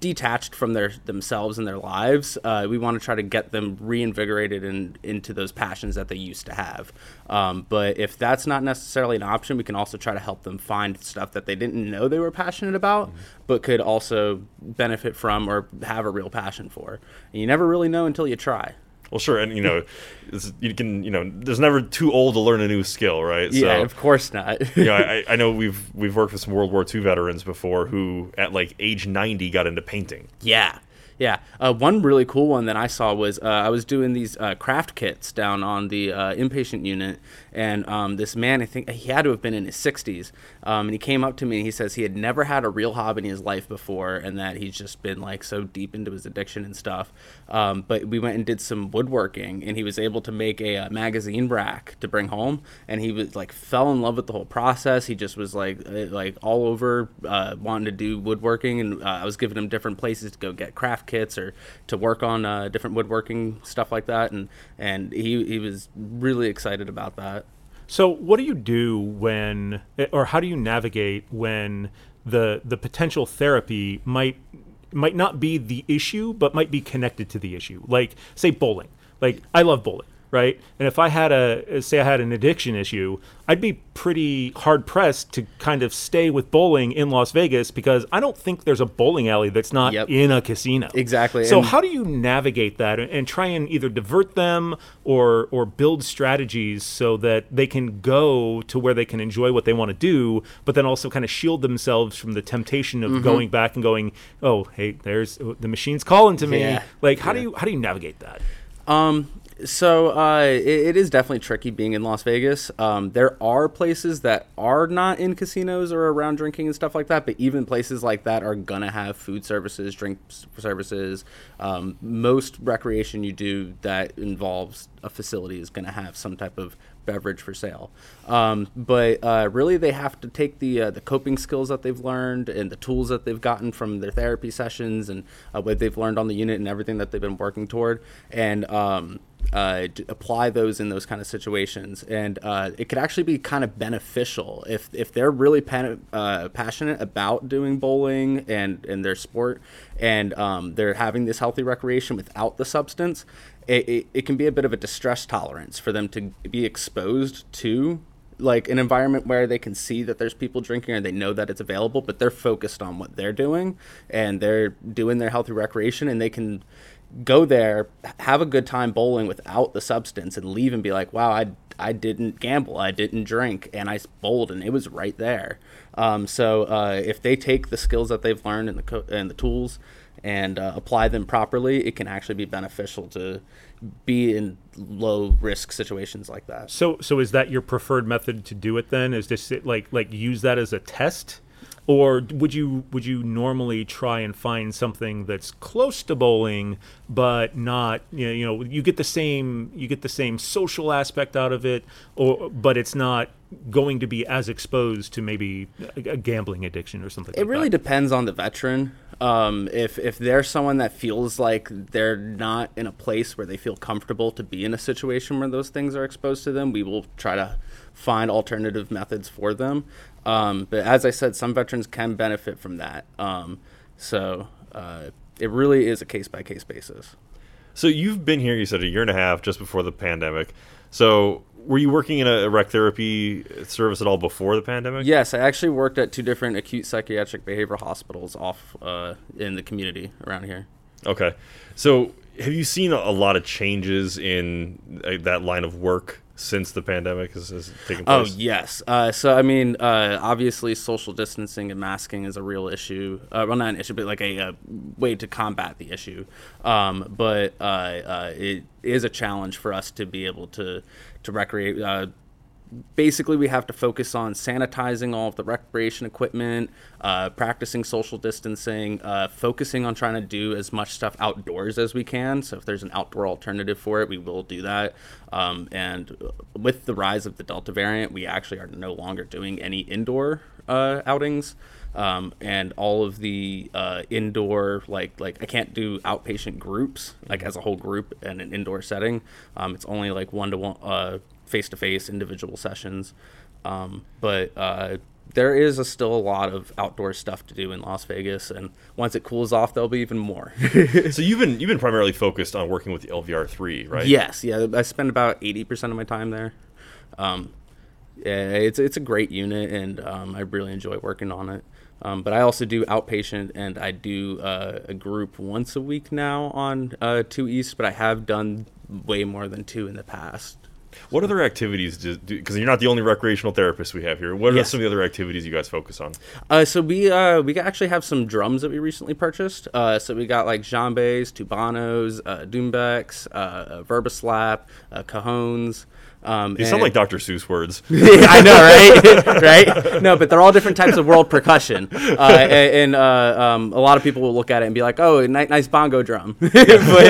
detached 0.00 0.54
from 0.54 0.72
their 0.72 0.92
themselves 1.04 1.58
and 1.58 1.66
their 1.66 1.78
lives, 1.78 2.38
uh, 2.44 2.66
we 2.68 2.78
want 2.78 2.98
to 2.98 3.04
try 3.04 3.14
to 3.14 3.22
get 3.22 3.52
them 3.52 3.76
reinvigorated 3.80 4.64
and 4.64 4.98
into 5.02 5.32
those 5.32 5.52
passions 5.52 5.94
that 5.94 6.08
they 6.08 6.16
used 6.16 6.46
to 6.46 6.54
have. 6.54 6.92
Um, 7.28 7.66
but 7.68 7.98
if 7.98 8.16
that's 8.16 8.46
not 8.46 8.62
necessarily 8.62 9.16
an 9.16 9.22
option, 9.22 9.56
we 9.56 9.64
can 9.64 9.76
also 9.76 9.98
try 9.98 10.12
to 10.14 10.20
help 10.20 10.42
them 10.42 10.58
find 10.58 11.00
stuff 11.02 11.32
that 11.32 11.46
they 11.46 11.54
didn't 11.54 11.90
know 11.90 12.08
they 12.08 12.18
were 12.18 12.30
passionate 12.30 12.74
about, 12.74 13.12
but 13.46 13.62
could 13.62 13.80
also 13.80 14.42
benefit 14.60 15.16
from 15.16 15.48
or 15.48 15.68
have 15.82 16.04
a 16.04 16.10
real 16.10 16.30
passion 16.30 16.68
for. 16.68 17.00
And 17.32 17.40
you 17.40 17.46
never 17.46 17.66
really 17.66 17.88
know 17.88 18.06
until 18.06 18.26
you 18.26 18.36
try. 18.36 18.74
Well, 19.10 19.18
sure, 19.18 19.38
and 19.38 19.54
you 19.54 19.62
know, 19.62 19.82
you 20.60 20.74
can 20.74 21.04
you 21.04 21.10
know, 21.10 21.30
there's 21.34 21.60
never 21.60 21.80
too 21.80 22.12
old 22.12 22.34
to 22.34 22.40
learn 22.40 22.60
a 22.60 22.68
new 22.68 22.82
skill, 22.82 23.22
right? 23.22 23.52
Yeah, 23.52 23.76
so, 23.76 23.82
of 23.82 23.96
course 23.96 24.32
not. 24.32 24.76
you 24.76 24.84
know, 24.84 24.94
I, 24.94 25.24
I 25.28 25.36
know 25.36 25.52
we've 25.52 25.94
we've 25.94 26.16
worked 26.16 26.32
with 26.32 26.42
some 26.42 26.54
World 26.54 26.72
War 26.72 26.84
II 26.92 27.00
veterans 27.00 27.44
before 27.44 27.86
who, 27.86 28.32
at 28.36 28.52
like 28.52 28.74
age 28.78 29.06
90, 29.06 29.50
got 29.50 29.66
into 29.66 29.82
painting. 29.82 30.28
Yeah. 30.42 30.78
Yeah, 31.18 31.38
uh, 31.58 31.72
one 31.72 32.02
really 32.02 32.26
cool 32.26 32.48
one 32.48 32.66
that 32.66 32.76
I 32.76 32.88
saw 32.88 33.14
was 33.14 33.38
uh, 33.38 33.46
I 33.46 33.70
was 33.70 33.86
doing 33.86 34.12
these 34.12 34.36
uh, 34.36 34.54
craft 34.54 34.94
kits 34.94 35.32
down 35.32 35.62
on 35.62 35.88
the 35.88 36.12
uh, 36.12 36.34
inpatient 36.34 36.84
unit, 36.84 37.20
and 37.52 37.88
um, 37.88 38.16
this 38.16 38.36
man, 38.36 38.60
I 38.60 38.66
think 38.66 38.90
he 38.90 39.10
had 39.10 39.22
to 39.22 39.30
have 39.30 39.40
been 39.40 39.54
in 39.54 39.64
his 39.64 39.76
60s, 39.76 40.30
um, 40.62 40.88
and 40.88 40.92
he 40.92 40.98
came 40.98 41.24
up 41.24 41.38
to 41.38 41.46
me 41.46 41.58
and 41.58 41.66
he 41.66 41.70
says 41.70 41.94
he 41.94 42.02
had 42.02 42.16
never 42.16 42.44
had 42.44 42.64
a 42.64 42.68
real 42.68 42.94
hobby 42.94 43.20
in 43.24 43.30
his 43.30 43.40
life 43.40 43.66
before, 43.66 44.16
and 44.16 44.38
that 44.38 44.56
he's 44.56 44.76
just 44.76 45.00
been 45.00 45.22
like 45.22 45.42
so 45.42 45.64
deep 45.64 45.94
into 45.94 46.12
his 46.12 46.26
addiction 46.26 46.66
and 46.66 46.76
stuff. 46.76 47.14
Um, 47.48 47.84
but 47.88 48.04
we 48.04 48.18
went 48.18 48.36
and 48.36 48.44
did 48.44 48.60
some 48.60 48.90
woodworking, 48.90 49.64
and 49.64 49.74
he 49.78 49.84
was 49.84 49.98
able 49.98 50.20
to 50.20 50.32
make 50.32 50.60
a, 50.60 50.74
a, 50.74 50.90
magazine 50.90 51.48
rack 51.48 51.96
to 52.00 52.08
bring 52.08 52.28
home, 52.28 52.60
and 52.86 53.00
he 53.00 53.10
was 53.10 53.34
like 53.34 53.52
fell 53.52 53.90
in 53.90 54.02
love 54.02 54.16
with 54.16 54.26
the 54.26 54.34
whole 54.34 54.44
process. 54.44 55.06
He 55.06 55.14
just 55.14 55.38
was 55.38 55.54
like 55.54 55.78
uh, 55.88 56.06
like 56.10 56.36
all 56.42 56.66
over 56.66 57.08
uh, 57.26 57.56
wanting 57.58 57.86
to 57.86 57.92
do 57.92 58.18
woodworking, 58.18 58.80
and 58.80 59.02
I 59.02 59.24
was 59.24 59.38
giving 59.38 59.56
him 59.56 59.68
different 59.68 59.96
places 59.96 60.32
to 60.32 60.38
go 60.38 60.52
get 60.52 60.74
craft 60.74 61.05
kits 61.06 61.38
or 61.38 61.54
to 61.86 61.96
work 61.96 62.22
on 62.22 62.44
uh, 62.44 62.68
different 62.68 62.96
woodworking 62.96 63.60
stuff 63.62 63.90
like 63.92 64.06
that, 64.06 64.32
and 64.32 64.48
and 64.78 65.12
he 65.12 65.44
he 65.44 65.58
was 65.58 65.88
really 65.94 66.48
excited 66.48 66.88
about 66.88 67.16
that. 67.16 67.44
So, 67.86 68.08
what 68.08 68.38
do 68.38 68.42
you 68.42 68.54
do 68.54 68.98
when, 68.98 69.82
or 70.12 70.26
how 70.26 70.40
do 70.40 70.46
you 70.46 70.56
navigate 70.56 71.24
when 71.30 71.90
the 72.24 72.60
the 72.64 72.76
potential 72.76 73.26
therapy 73.26 74.00
might 74.04 74.36
might 74.92 75.14
not 75.14 75.38
be 75.38 75.58
the 75.58 75.84
issue, 75.86 76.32
but 76.32 76.54
might 76.54 76.70
be 76.70 76.80
connected 76.80 77.28
to 77.30 77.38
the 77.38 77.54
issue? 77.54 77.82
Like, 77.86 78.14
say, 78.34 78.50
bowling. 78.50 78.88
Like, 79.20 79.42
I 79.54 79.62
love 79.62 79.82
bowling 79.82 80.06
right? 80.30 80.60
And 80.78 80.86
if 80.86 80.98
I 80.98 81.08
had 81.08 81.32
a 81.32 81.80
say 81.82 82.00
I 82.00 82.04
had 82.04 82.20
an 82.20 82.32
addiction 82.32 82.74
issue, 82.74 83.18
I'd 83.48 83.60
be 83.60 83.74
pretty 83.94 84.50
hard 84.50 84.86
pressed 84.86 85.32
to 85.32 85.46
kind 85.58 85.82
of 85.82 85.94
stay 85.94 86.30
with 86.30 86.50
bowling 86.50 86.92
in 86.92 87.10
Las 87.10 87.32
Vegas 87.32 87.70
because 87.70 88.04
I 88.12 88.20
don't 88.20 88.36
think 88.36 88.64
there's 88.64 88.80
a 88.80 88.86
bowling 88.86 89.28
alley 89.28 89.48
that's 89.48 89.72
not 89.72 89.92
yep. 89.92 90.08
in 90.10 90.30
a 90.30 90.42
casino. 90.42 90.88
Exactly. 90.94 91.44
So 91.44 91.58
and 91.58 91.66
how 91.66 91.80
do 91.80 91.88
you 91.88 92.04
navigate 92.04 92.78
that 92.78 92.98
and 92.98 93.26
try 93.26 93.46
and 93.46 93.68
either 93.68 93.88
divert 93.88 94.34
them 94.34 94.76
or 95.04 95.48
or 95.50 95.64
build 95.64 96.02
strategies 96.04 96.82
so 96.82 97.16
that 97.18 97.44
they 97.50 97.66
can 97.66 98.00
go 98.00 98.62
to 98.62 98.78
where 98.78 98.94
they 98.94 99.04
can 99.04 99.20
enjoy 99.20 99.52
what 99.52 99.64
they 99.64 99.72
want 99.72 99.90
to 99.90 99.94
do, 99.94 100.42
but 100.64 100.74
then 100.74 100.86
also 100.86 101.08
kind 101.08 101.24
of 101.24 101.30
shield 101.30 101.62
themselves 101.62 102.16
from 102.16 102.32
the 102.32 102.42
temptation 102.42 103.02
of 103.04 103.10
mm-hmm. 103.10 103.22
going 103.22 103.48
back 103.48 103.74
and 103.74 103.82
going, 103.82 104.12
"Oh, 104.42 104.64
hey, 104.64 104.92
there's 104.92 105.38
the 105.38 105.68
machine's 105.68 106.04
calling 106.04 106.36
to 106.38 106.46
me." 106.46 106.60
Yeah. 106.60 106.82
Like 107.00 107.20
how 107.20 107.30
yeah. 107.30 107.34
do 107.34 107.42
you 107.42 107.54
how 107.56 107.64
do 107.64 107.70
you 107.70 107.78
navigate 107.78 108.18
that? 108.20 108.40
Um, 108.86 109.30
so 109.64 110.16
uh, 110.16 110.42
it, 110.42 110.66
it 110.66 110.96
is 110.96 111.08
definitely 111.08 111.38
tricky 111.38 111.70
being 111.70 111.94
in 111.94 112.02
Las 112.02 112.22
Vegas. 112.22 112.70
Um, 112.78 113.12
there 113.12 113.42
are 113.42 113.68
places 113.68 114.20
that 114.20 114.48
are 114.58 114.86
not 114.86 115.18
in 115.18 115.34
casinos 115.34 115.92
or 115.92 116.08
around 116.08 116.36
drinking 116.36 116.66
and 116.66 116.74
stuff 116.74 116.94
like 116.94 117.06
that, 117.06 117.24
but 117.24 117.36
even 117.38 117.64
places 117.64 118.02
like 118.02 118.24
that 118.24 118.42
are 118.42 118.54
gonna 118.54 118.90
have 118.90 119.16
food 119.16 119.44
services, 119.44 119.94
drink 119.94 120.18
services. 120.58 121.24
Um, 121.58 121.96
most 122.02 122.58
recreation 122.60 123.24
you 123.24 123.32
do 123.32 123.74
that 123.82 124.18
involves 124.18 124.88
a 125.02 125.08
facility 125.08 125.60
is 125.60 125.70
gonna 125.70 125.92
have 125.92 126.16
some 126.16 126.36
type 126.36 126.58
of 126.58 126.76
beverage 127.06 127.40
for 127.40 127.54
sale. 127.54 127.90
Um, 128.26 128.68
but 128.76 129.20
uh, 129.22 129.48
really, 129.50 129.76
they 129.78 129.92
have 129.92 130.20
to 130.20 130.28
take 130.28 130.58
the 130.58 130.82
uh, 130.82 130.90
the 130.90 131.00
coping 131.00 131.38
skills 131.38 131.68
that 131.70 131.82
they've 131.82 131.98
learned 131.98 132.48
and 132.48 132.70
the 132.70 132.76
tools 132.76 133.08
that 133.08 133.24
they've 133.24 133.40
gotten 133.40 133.72
from 133.72 134.00
their 134.00 134.10
therapy 134.10 134.50
sessions 134.50 135.08
and 135.08 135.24
uh, 135.54 135.62
what 135.62 135.78
they've 135.78 135.96
learned 135.96 136.18
on 136.18 136.26
the 136.26 136.34
unit 136.34 136.58
and 136.58 136.68
everything 136.68 136.98
that 136.98 137.12
they've 137.12 137.20
been 137.20 137.38
working 137.38 137.66
toward, 137.66 138.02
and 138.30 138.68
um, 138.70 139.20
uh, 139.52 139.86
apply 140.08 140.50
those 140.50 140.80
in 140.80 140.88
those 140.88 141.06
kind 141.06 141.20
of 141.20 141.26
situations. 141.26 142.02
And 142.02 142.38
uh, 142.42 142.70
it 142.78 142.88
could 142.88 142.98
actually 142.98 143.22
be 143.22 143.38
kind 143.38 143.64
of 143.64 143.78
beneficial 143.78 144.64
if 144.68 144.90
if 144.92 145.12
they're 145.12 145.30
really 145.30 145.64
uh, 146.12 146.48
passionate 146.48 147.00
about 147.00 147.48
doing 147.48 147.78
bowling 147.78 148.44
and 148.48 148.84
and 148.86 149.04
their 149.04 149.14
sport, 149.14 149.60
and 149.98 150.34
um, 150.34 150.74
they're 150.74 150.94
having 150.94 151.24
this 151.24 151.38
healthy 151.38 151.62
recreation 151.62 152.16
without 152.16 152.56
the 152.56 152.64
substance 152.64 153.24
it, 153.66 153.88
it, 153.88 154.06
it 154.14 154.22
can 154.22 154.36
be 154.36 154.46
a 154.46 154.52
bit 154.52 154.64
of 154.64 154.72
a 154.72 154.76
distress 154.76 155.26
tolerance 155.26 155.78
for 155.78 155.92
them 155.92 156.08
to 156.10 156.32
be 156.48 156.64
exposed 156.64 157.50
to 157.54 158.00
like 158.38 158.68
an 158.68 158.78
environment 158.78 159.26
where 159.26 159.46
they 159.46 159.58
can 159.58 159.74
see 159.74 160.02
that 160.02 160.18
there's 160.18 160.34
people 160.34 160.60
drinking 160.60 160.94
and 160.94 161.06
they 161.06 161.12
know 161.12 161.32
that 161.32 161.48
it's 161.48 161.60
available, 161.60 162.02
but 162.02 162.18
they're 162.18 162.30
focused 162.30 162.82
on 162.82 162.98
what 162.98 163.16
they're 163.16 163.32
doing 163.32 163.78
and 164.10 164.40
they're 164.40 164.70
doing 164.70 165.18
their 165.18 165.30
healthy 165.30 165.52
recreation 165.52 166.06
and 166.06 166.20
they 166.20 166.28
can 166.28 166.62
go 167.24 167.44
there, 167.44 167.88
have 168.20 168.40
a 168.40 168.46
good 168.46 168.66
time 168.66 168.92
bowling 168.92 169.26
without 169.26 169.72
the 169.72 169.80
substance 169.80 170.36
and 170.36 170.46
leave 170.46 170.72
and 170.72 170.82
be 170.82 170.92
like, 170.92 171.12
wow, 171.12 171.30
I, 171.30 171.48
I 171.78 171.92
didn't 171.92 172.40
gamble, 172.40 172.78
I 172.78 172.90
didn't 172.90 173.24
drink, 173.24 173.68
and 173.72 173.88
I 173.88 173.98
bowled 174.20 174.50
and 174.50 174.62
it 174.62 174.72
was 174.72 174.88
right 174.88 175.16
there. 175.16 175.58
Um, 175.94 176.26
so 176.26 176.64
uh, 176.64 177.00
if 177.04 177.20
they 177.22 177.36
take 177.36 177.68
the 177.68 177.76
skills 177.76 178.08
that 178.10 178.22
they've 178.22 178.44
learned 178.44 178.68
and 178.68 178.78
the, 178.78 178.82
co- 178.82 179.04
and 179.08 179.30
the 179.30 179.34
tools 179.34 179.78
and 180.22 180.58
uh, 180.58 180.72
apply 180.74 181.08
them 181.08 181.26
properly, 181.26 181.86
it 181.86 181.96
can 181.96 182.08
actually 182.08 182.34
be 182.34 182.44
beneficial 182.44 183.08
to 183.08 183.40
be 184.04 184.36
in 184.36 184.58
low 184.76 185.36
risk 185.40 185.72
situations 185.72 186.28
like 186.28 186.46
that. 186.46 186.70
So, 186.70 186.98
so 187.00 187.18
is 187.20 187.30
that 187.32 187.50
your 187.50 187.62
preferred 187.62 188.06
method 188.06 188.44
to 188.46 188.54
do 188.54 188.76
it? 188.78 188.88
Then 188.88 189.12
is 189.12 189.28
this 189.28 189.52
like 189.64 189.86
like 189.92 190.12
use 190.12 190.42
that 190.42 190.58
as 190.58 190.72
a 190.72 190.78
test, 190.78 191.40
or 191.86 192.22
would 192.32 192.52
you 192.52 192.84
would 192.92 193.04
you 193.04 193.22
normally 193.22 193.84
try 193.84 194.20
and 194.20 194.34
find 194.34 194.74
something 194.74 195.26
that's 195.26 195.50
close 195.52 196.02
to 196.02 196.14
bowling 196.14 196.78
but 197.08 197.56
not 197.56 198.00
you 198.10 198.26
know, 198.26 198.32
you 198.32 198.46
know 198.46 198.64
you 198.64 198.82
get 198.82 198.96
the 198.96 199.04
same 199.04 199.70
you 199.74 199.86
get 199.86 200.02
the 200.02 200.08
same 200.08 200.38
social 200.38 200.92
aspect 200.92 201.36
out 201.36 201.52
of 201.52 201.64
it, 201.64 201.84
or 202.16 202.50
but 202.50 202.76
it's 202.76 202.94
not 202.94 203.30
going 203.70 204.00
to 204.00 204.06
be 204.06 204.26
as 204.26 204.48
exposed 204.48 205.12
to 205.12 205.22
maybe 205.22 205.68
a 205.94 206.16
gambling 206.16 206.64
addiction 206.64 207.04
or 207.04 207.10
something. 207.10 207.32
It 207.36 207.40
like 207.40 207.48
really 207.48 207.68
that. 207.68 207.78
depends 207.78 208.10
on 208.10 208.24
the 208.24 208.32
veteran. 208.32 208.92
Um, 209.20 209.68
if 209.72 209.98
if 209.98 210.18
they're 210.18 210.42
someone 210.42 210.78
that 210.78 210.92
feels 210.92 211.38
like 211.38 211.68
they're 211.70 212.16
not 212.16 212.70
in 212.76 212.86
a 212.86 212.92
place 212.92 213.38
where 213.38 213.46
they 213.46 213.56
feel 213.56 213.76
comfortable 213.76 214.30
to 214.32 214.42
be 214.42 214.64
in 214.64 214.74
a 214.74 214.78
situation 214.78 215.38
where 215.38 215.48
those 215.48 215.68
things 215.68 215.94
are 215.94 216.04
exposed 216.04 216.44
to 216.44 216.52
them, 216.52 216.72
we 216.72 216.82
will 216.82 217.06
try 217.16 217.36
to 217.36 217.56
find 217.92 218.30
alternative 218.30 218.90
methods 218.90 219.28
for 219.28 219.54
them. 219.54 219.84
Um, 220.26 220.66
but 220.68 220.80
as 220.80 221.06
I 221.06 221.10
said, 221.10 221.36
some 221.36 221.54
veterans 221.54 221.86
can 221.86 222.16
benefit 222.16 222.58
from 222.58 222.76
that. 222.78 223.06
Um, 223.18 223.60
so 223.96 224.48
uh, 224.72 225.10
it 225.38 225.48
really 225.50 225.86
is 225.86 226.02
a 226.02 226.04
case 226.04 226.28
by 226.28 226.42
case 226.42 226.64
basis. 226.64 227.14
So 227.74 227.86
you've 227.86 228.24
been 228.24 228.40
here, 228.40 228.56
you 228.56 228.66
said 228.66 228.82
a 228.82 228.86
year 228.86 229.02
and 229.02 229.10
a 229.10 229.14
half 229.14 229.40
just 229.40 229.58
before 229.58 229.82
the 229.82 229.92
pandemic. 229.92 230.52
So 230.90 231.44
were 231.56 231.78
you 231.78 231.90
working 231.90 232.18
in 232.18 232.26
a 232.26 232.50
rec 232.50 232.70
therapy 232.70 233.44
service 233.64 234.00
at 234.00 234.08
all 234.08 234.18
before 234.18 234.56
the 234.56 234.62
pandemic? 234.62 235.06
Yes, 235.06 235.32
I 235.32 235.38
actually 235.38 235.68
worked 235.68 235.96
at 235.96 236.10
two 236.10 236.22
different 236.22 236.56
acute 236.56 236.86
psychiatric 236.86 237.44
behavioral 237.44 237.80
hospitals 237.80 238.34
off 238.34 238.76
uh, 238.82 239.14
in 239.36 239.54
the 239.54 239.62
community 239.62 240.10
around 240.26 240.44
here. 240.44 240.66
Okay, 241.04 241.34
so 241.76 242.12
have 242.40 242.52
you 242.52 242.64
seen 242.64 242.92
a 242.92 243.10
lot 243.10 243.36
of 243.36 243.44
changes 243.44 244.18
in 244.18 244.78
that 245.22 245.42
line 245.42 245.62
of 245.62 245.76
work 245.76 246.22
since 246.36 246.70
the 246.70 246.82
pandemic 246.82 247.32
has, 247.32 247.48
has 247.48 247.72
taken 247.88 248.04
oh, 248.06 248.20
place? 248.20 248.34
Oh 248.34 248.38
yes. 248.38 248.82
Uh, 248.86 249.10
so 249.10 249.36
I 249.36 249.42
mean, 249.42 249.76
uh, 249.76 250.18
obviously, 250.22 250.74
social 250.74 251.12
distancing 251.12 251.70
and 251.70 251.80
masking 251.80 252.24
is 252.24 252.36
a 252.36 252.42
real 252.42 252.68
issue. 252.68 253.20
Uh, 253.32 253.46
well, 253.48 253.56
not 253.56 253.70
an 253.70 253.80
issue, 253.80 253.94
but 253.94 254.04
like 254.04 254.20
a, 254.20 254.38
a 254.38 254.56
way 254.98 255.14
to 255.16 255.26
combat 255.26 255.78
the 255.78 255.90
issue. 255.90 256.26
Um, 256.64 257.12
but 257.16 257.54
uh, 257.60 257.64
uh, 257.64 258.32
it 258.36 258.64
is 258.82 259.02
a 259.02 259.08
challenge 259.08 259.56
for 259.56 259.72
us 259.72 259.90
to 259.92 260.06
be 260.06 260.26
able 260.26 260.46
to 260.48 260.82
to 261.24 261.32
recreate 261.32 261.80
uh, 261.80 262.06
basically 262.96 263.36
we 263.36 263.48
have 263.48 263.66
to 263.66 263.72
focus 263.72 264.14
on 264.14 264.32
sanitizing 264.32 265.14
all 265.14 265.28
of 265.28 265.36
the 265.36 265.44
recreation 265.44 266.06
equipment 266.06 266.70
uh, 267.00 267.30
practicing 267.30 267.84
social 267.84 268.18
distancing 268.18 269.00
uh, 269.02 269.28
focusing 269.28 269.84
on 269.84 269.94
trying 269.94 270.14
to 270.14 270.20
do 270.20 270.54
as 270.54 270.72
much 270.72 270.90
stuff 270.90 271.16
outdoors 271.18 271.78
as 271.78 271.94
we 271.94 272.04
can. 272.04 272.42
So 272.42 272.56
if 272.56 272.64
there's 272.64 272.82
an 272.82 272.90
outdoor 272.92 273.26
alternative 273.26 273.78
for 273.78 274.00
it 274.02 274.08
we 274.08 274.18
will 274.18 274.42
do 274.42 274.62
that. 274.62 274.94
Um, 275.32 275.68
and 275.70 276.16
with 276.54 276.86
the 276.86 276.94
rise 276.94 277.26
of 277.26 277.36
the 277.36 277.42
delta 277.42 277.72
variant 277.72 278.12
we 278.12 278.26
actually 278.26 278.58
are 278.58 278.66
no 278.66 278.92
longer 278.92 279.24
doing 279.24 279.60
any 279.60 279.80
indoor 279.80 280.42
uh, 280.68 281.02
outings. 281.06 281.54
Um, 281.94 282.34
and 282.42 282.74
all 282.76 283.06
of 283.06 283.20
the 283.20 283.70
uh, 283.72 284.02
indoor 284.10 284.82
like 284.86 285.18
like 285.18 285.42
I 285.42 285.46
can't 285.46 285.72
do 285.72 285.98
outpatient 286.00 286.58
groups 286.58 287.14
like 287.26 287.42
as 287.42 287.56
a 287.56 287.62
whole 287.62 287.76
group 287.76 288.12
in 288.22 288.40
an 288.40 288.52
indoor 288.52 288.82
setting. 288.82 289.22
Um, 289.56 289.74
it's 289.74 289.86
only 289.86 290.10
like 290.10 290.30
one 290.30 290.50
to 290.50 290.58
one 290.58 290.76
face 291.46 291.68
to 291.70 291.76
face 291.76 292.08
individual 292.08 292.56
sessions. 292.56 293.14
Um, 293.64 294.04
but 294.20 294.52
uh, 294.56 294.98
there 295.34 295.54
is 295.54 295.78
a, 295.78 295.84
still 295.84 296.14
a 296.14 296.18
lot 296.18 296.52
of 296.52 296.72
outdoor 296.78 297.12
stuff 297.12 297.46
to 297.46 297.54
do 297.54 297.72
in 297.72 297.80
Las 297.80 298.04
Vegas, 298.04 298.50
and 298.50 298.70
once 298.96 299.14
it 299.14 299.24
cools 299.24 299.52
off, 299.52 299.74
there'll 299.74 299.88
be 299.88 299.98
even 299.98 300.18
more. 300.18 300.52
so 301.10 301.22
you've 301.22 301.38
been 301.38 301.60
you've 301.60 301.68
been 301.68 301.78
primarily 301.78 302.12
focused 302.12 302.54
on 302.54 302.68
working 302.68 302.92
with 302.92 303.02
the 303.02 303.08
LVR 303.08 303.48
three, 303.48 303.86
right? 303.86 304.06
Yes, 304.06 304.44
yeah. 304.44 304.66
I 304.72 304.82
spend 304.82 305.10
about 305.10 305.38
eighty 305.42 305.64
percent 305.64 305.90
of 305.90 305.96
my 305.96 306.04
time 306.04 306.30
there. 306.30 306.52
Um, 307.18 307.52
yeah, 308.16 308.48
it's 308.50 308.78
it's 308.78 308.96
a 308.96 309.00
great 309.00 309.30
unit, 309.30 309.70
and 309.70 310.00
um, 310.00 310.34
I 310.34 310.40
really 310.40 310.72
enjoy 310.72 310.98
working 310.98 311.32
on 311.32 311.50
it. 311.50 311.64
Um, 312.02 312.22
but 312.22 312.32
I 312.32 312.40
also 312.42 312.64
do 312.64 312.84
outpatient, 312.86 313.52
and 313.54 313.78
I 313.78 313.90
do 313.90 314.40
uh, 314.40 314.80
a 314.88 314.94
group 314.94 315.38
once 315.38 315.76
a 315.76 315.80
week 315.80 316.12
now 316.12 316.50
on 316.50 316.92
uh, 317.00 317.24
two 317.28 317.48
East. 317.48 317.76
But 317.76 317.86
I 317.86 317.90
have 317.90 318.26
done 318.26 318.66
way 318.88 319.24
more 319.24 319.48
than 319.48 319.64
two 319.64 319.88
in 319.88 319.96
the 319.96 320.04
past. 320.04 320.58
What 321.10 321.24
other 321.24 321.42
activities 321.42 321.96
do? 321.96 322.16
Because 322.18 322.56
you're 322.56 322.66
not 322.66 322.80
the 322.80 322.86
only 322.88 323.02
recreational 323.02 323.52
therapist 323.52 323.94
we 323.94 324.02
have 324.04 324.18
here. 324.18 324.34
What 324.34 324.52
are 324.52 324.56
Yes. 324.56 324.70
some 324.70 324.78
of 324.78 324.82
the 324.82 324.86
other 324.88 325.02
activities 325.02 325.46
you 325.46 325.52
guys 325.52 325.68
focus 325.68 326.00
on? 326.00 326.12
Uh, 326.50 326.64
so 326.64 326.80
we 326.80 327.10
uh, 327.10 327.40
we 327.42 327.58
actually 327.58 327.88
have 327.88 328.04
some 328.04 328.26
drums 328.26 328.62
that 328.62 328.70
we 328.70 328.78
recently 328.78 329.14
purchased. 329.14 329.68
Uh, 329.74 329.98
so 329.98 330.14
we 330.14 330.26
got 330.26 330.46
like 330.46 330.62
djembes, 330.62 331.32
tubanos, 331.32 332.20
uh, 332.26 332.44
doumbeks, 332.46 333.26
uh, 333.32 333.34
uh, 333.36 333.82
vibraslap, 333.82 334.60
uh, 334.92 335.02
cajones. 335.02 335.86
Um, 336.24 336.56
You 336.58 336.64
sound 336.66 336.82
like 336.82 336.92
Dr. 336.92 337.18
Seuss 337.18 337.48
words. 337.48 337.82
I 337.90 338.40
know, 338.42 338.52
right? 338.60 339.42
right? 339.42 340.02
No, 340.02 340.16
but 340.16 340.28
they're 340.28 340.40
all 340.40 340.50
different 340.50 340.76
types 340.76 340.96
of 340.96 341.06
world 341.06 341.30
percussion, 341.30 341.88
uh, 341.92 342.20
and, 342.20 342.96
uh, 342.96 343.36
um, 343.54 343.72
a 343.72 343.78
lot 343.78 343.96
of 343.96 344.02
people 344.02 344.22
will 344.22 344.34
look 344.34 344.50
at 344.50 344.62
it 344.64 344.66
and 344.66 344.74
be 344.74 344.82
like, 344.82 344.98
"Oh, 344.98 345.24
ni- 345.24 345.44
nice 345.46 345.68
bongo 345.68 346.02
drum," 346.02 346.34
but, 346.40 346.52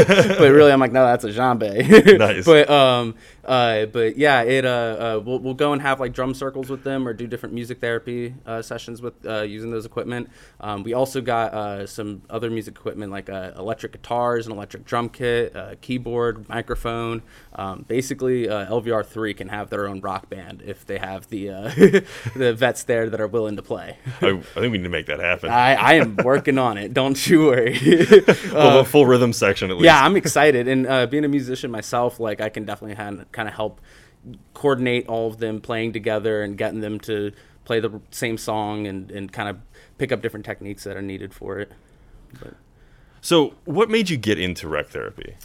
but 0.07 0.51
really, 0.53 0.71
I'm 0.71 0.81
like, 0.81 0.93
"No, 0.93 1.07
that's 1.07 1.25
a 1.25 1.29
djembe." 1.31 2.19
Nice. 2.19 2.45
But 2.45 2.69
um, 2.69 3.15
uh, 3.47 3.87
but 3.87 4.19
yeah, 4.19 4.43
it 4.43 4.65
uh, 4.65 4.69
uh, 4.69 5.23
we'll, 5.25 5.39
we'll 5.39 5.55
go 5.55 5.73
and 5.73 5.81
have 5.81 6.01
like 6.01 6.13
drum 6.13 6.35
circles 6.35 6.69
with 6.69 6.83
them 6.83 7.07
or 7.07 7.13
do 7.13 7.27
different 7.27 7.55
music 7.55 7.81
therapy 7.81 8.35
uh, 8.45 8.61
sessions 8.61 9.01
with 9.01 9.15
uh, 9.25 9.43
using 9.43 9.71
those 9.71 9.87
equipment. 9.87 10.29
Um, 10.61 10.83
we 10.83 10.95
also 10.95 11.21
got 11.21 11.55
uh, 11.55 11.87
some 11.87 12.23
other 12.29 12.51
music 12.51 12.75
equipment 12.75 13.13
like 13.13 13.31
uh, 13.31 13.53
electric 13.57 13.93
guitars, 13.93 14.47
an 14.47 14.53
electric 14.53 14.85
drum 14.85 15.09
kit, 15.09 15.55
uh, 15.55 15.77
keyboard, 15.81 16.49
microphone. 16.49 17.23
Um, 17.55 17.85
basically, 17.87 18.49
uh, 18.49 18.67
LVR3 18.67 19.37
can 19.37 19.49
have 19.49 19.71
their 19.71 19.87
own 19.87 20.01
rock 20.01 20.29
band 20.29 20.63
if 20.67 20.85
they 20.85 20.99
have 20.99 21.29
the 21.29 21.51
uh, 21.51 21.63
the 22.35 22.55
vets 22.57 22.83
there 22.83 23.09
that 23.09 23.21
are 23.21 23.29
willing 23.29 23.57
to 23.57 23.63
play. 23.63 23.97
I, 24.21 24.29
I 24.29 24.41
think 24.41 24.73
we 24.73 24.79
need 24.79 24.85
to 24.85 24.89
make 24.89 25.07
that 25.07 25.21
happen. 25.21 25.51
I, 25.51 25.75
I 25.75 25.93
am 25.95 26.17
working 26.17 26.59
on 26.59 26.79
it. 26.79 26.93
Don't 26.93 27.27
you 27.29 27.47
worry. 27.47 27.79
well, 28.53 28.81
a 28.81 28.85
full 28.85 29.07
rhythm 29.07 29.33
section 29.33 29.71
at 29.71 29.77
least. 29.77 29.85
yeah, 29.85 30.05
I'm 30.05 30.17
excited, 30.17 30.67
and 30.67 30.87
uh, 30.87 31.07
being 31.07 31.25
a 31.25 31.29
musician 31.29 31.71
myself, 31.71 32.19
like 32.19 32.41
I 32.41 32.49
can 32.49 32.65
definitely 32.65 32.97
kind 33.37 33.49
of 33.49 33.55
help 33.55 33.81
coordinate 34.55 35.07
all 35.07 35.29
of 35.29 35.39
them 35.39 35.61
playing 35.61 35.93
together 35.93 36.43
and 36.43 36.59
getting 36.59 36.81
them 36.81 36.99
to 36.99 37.33
play 37.65 37.79
the 37.79 38.01
same 38.11 38.39
song 38.39 38.87
and, 38.87 39.11
and 39.11 39.33
kind 39.33 39.49
of 39.49 39.59
pick 39.99 40.11
up 40.11 40.23
different 40.23 40.47
techniques 40.47 40.85
that 40.85 40.97
are 40.97 41.03
needed 41.03 41.35
for 41.35 41.59
it. 41.59 41.71
So, 43.21 43.55
what 43.65 43.91
made 43.91 44.11
you 44.11 44.17
get 44.17 44.39
into 44.39 44.69
rec 44.69 44.89
therapy? 44.89 45.37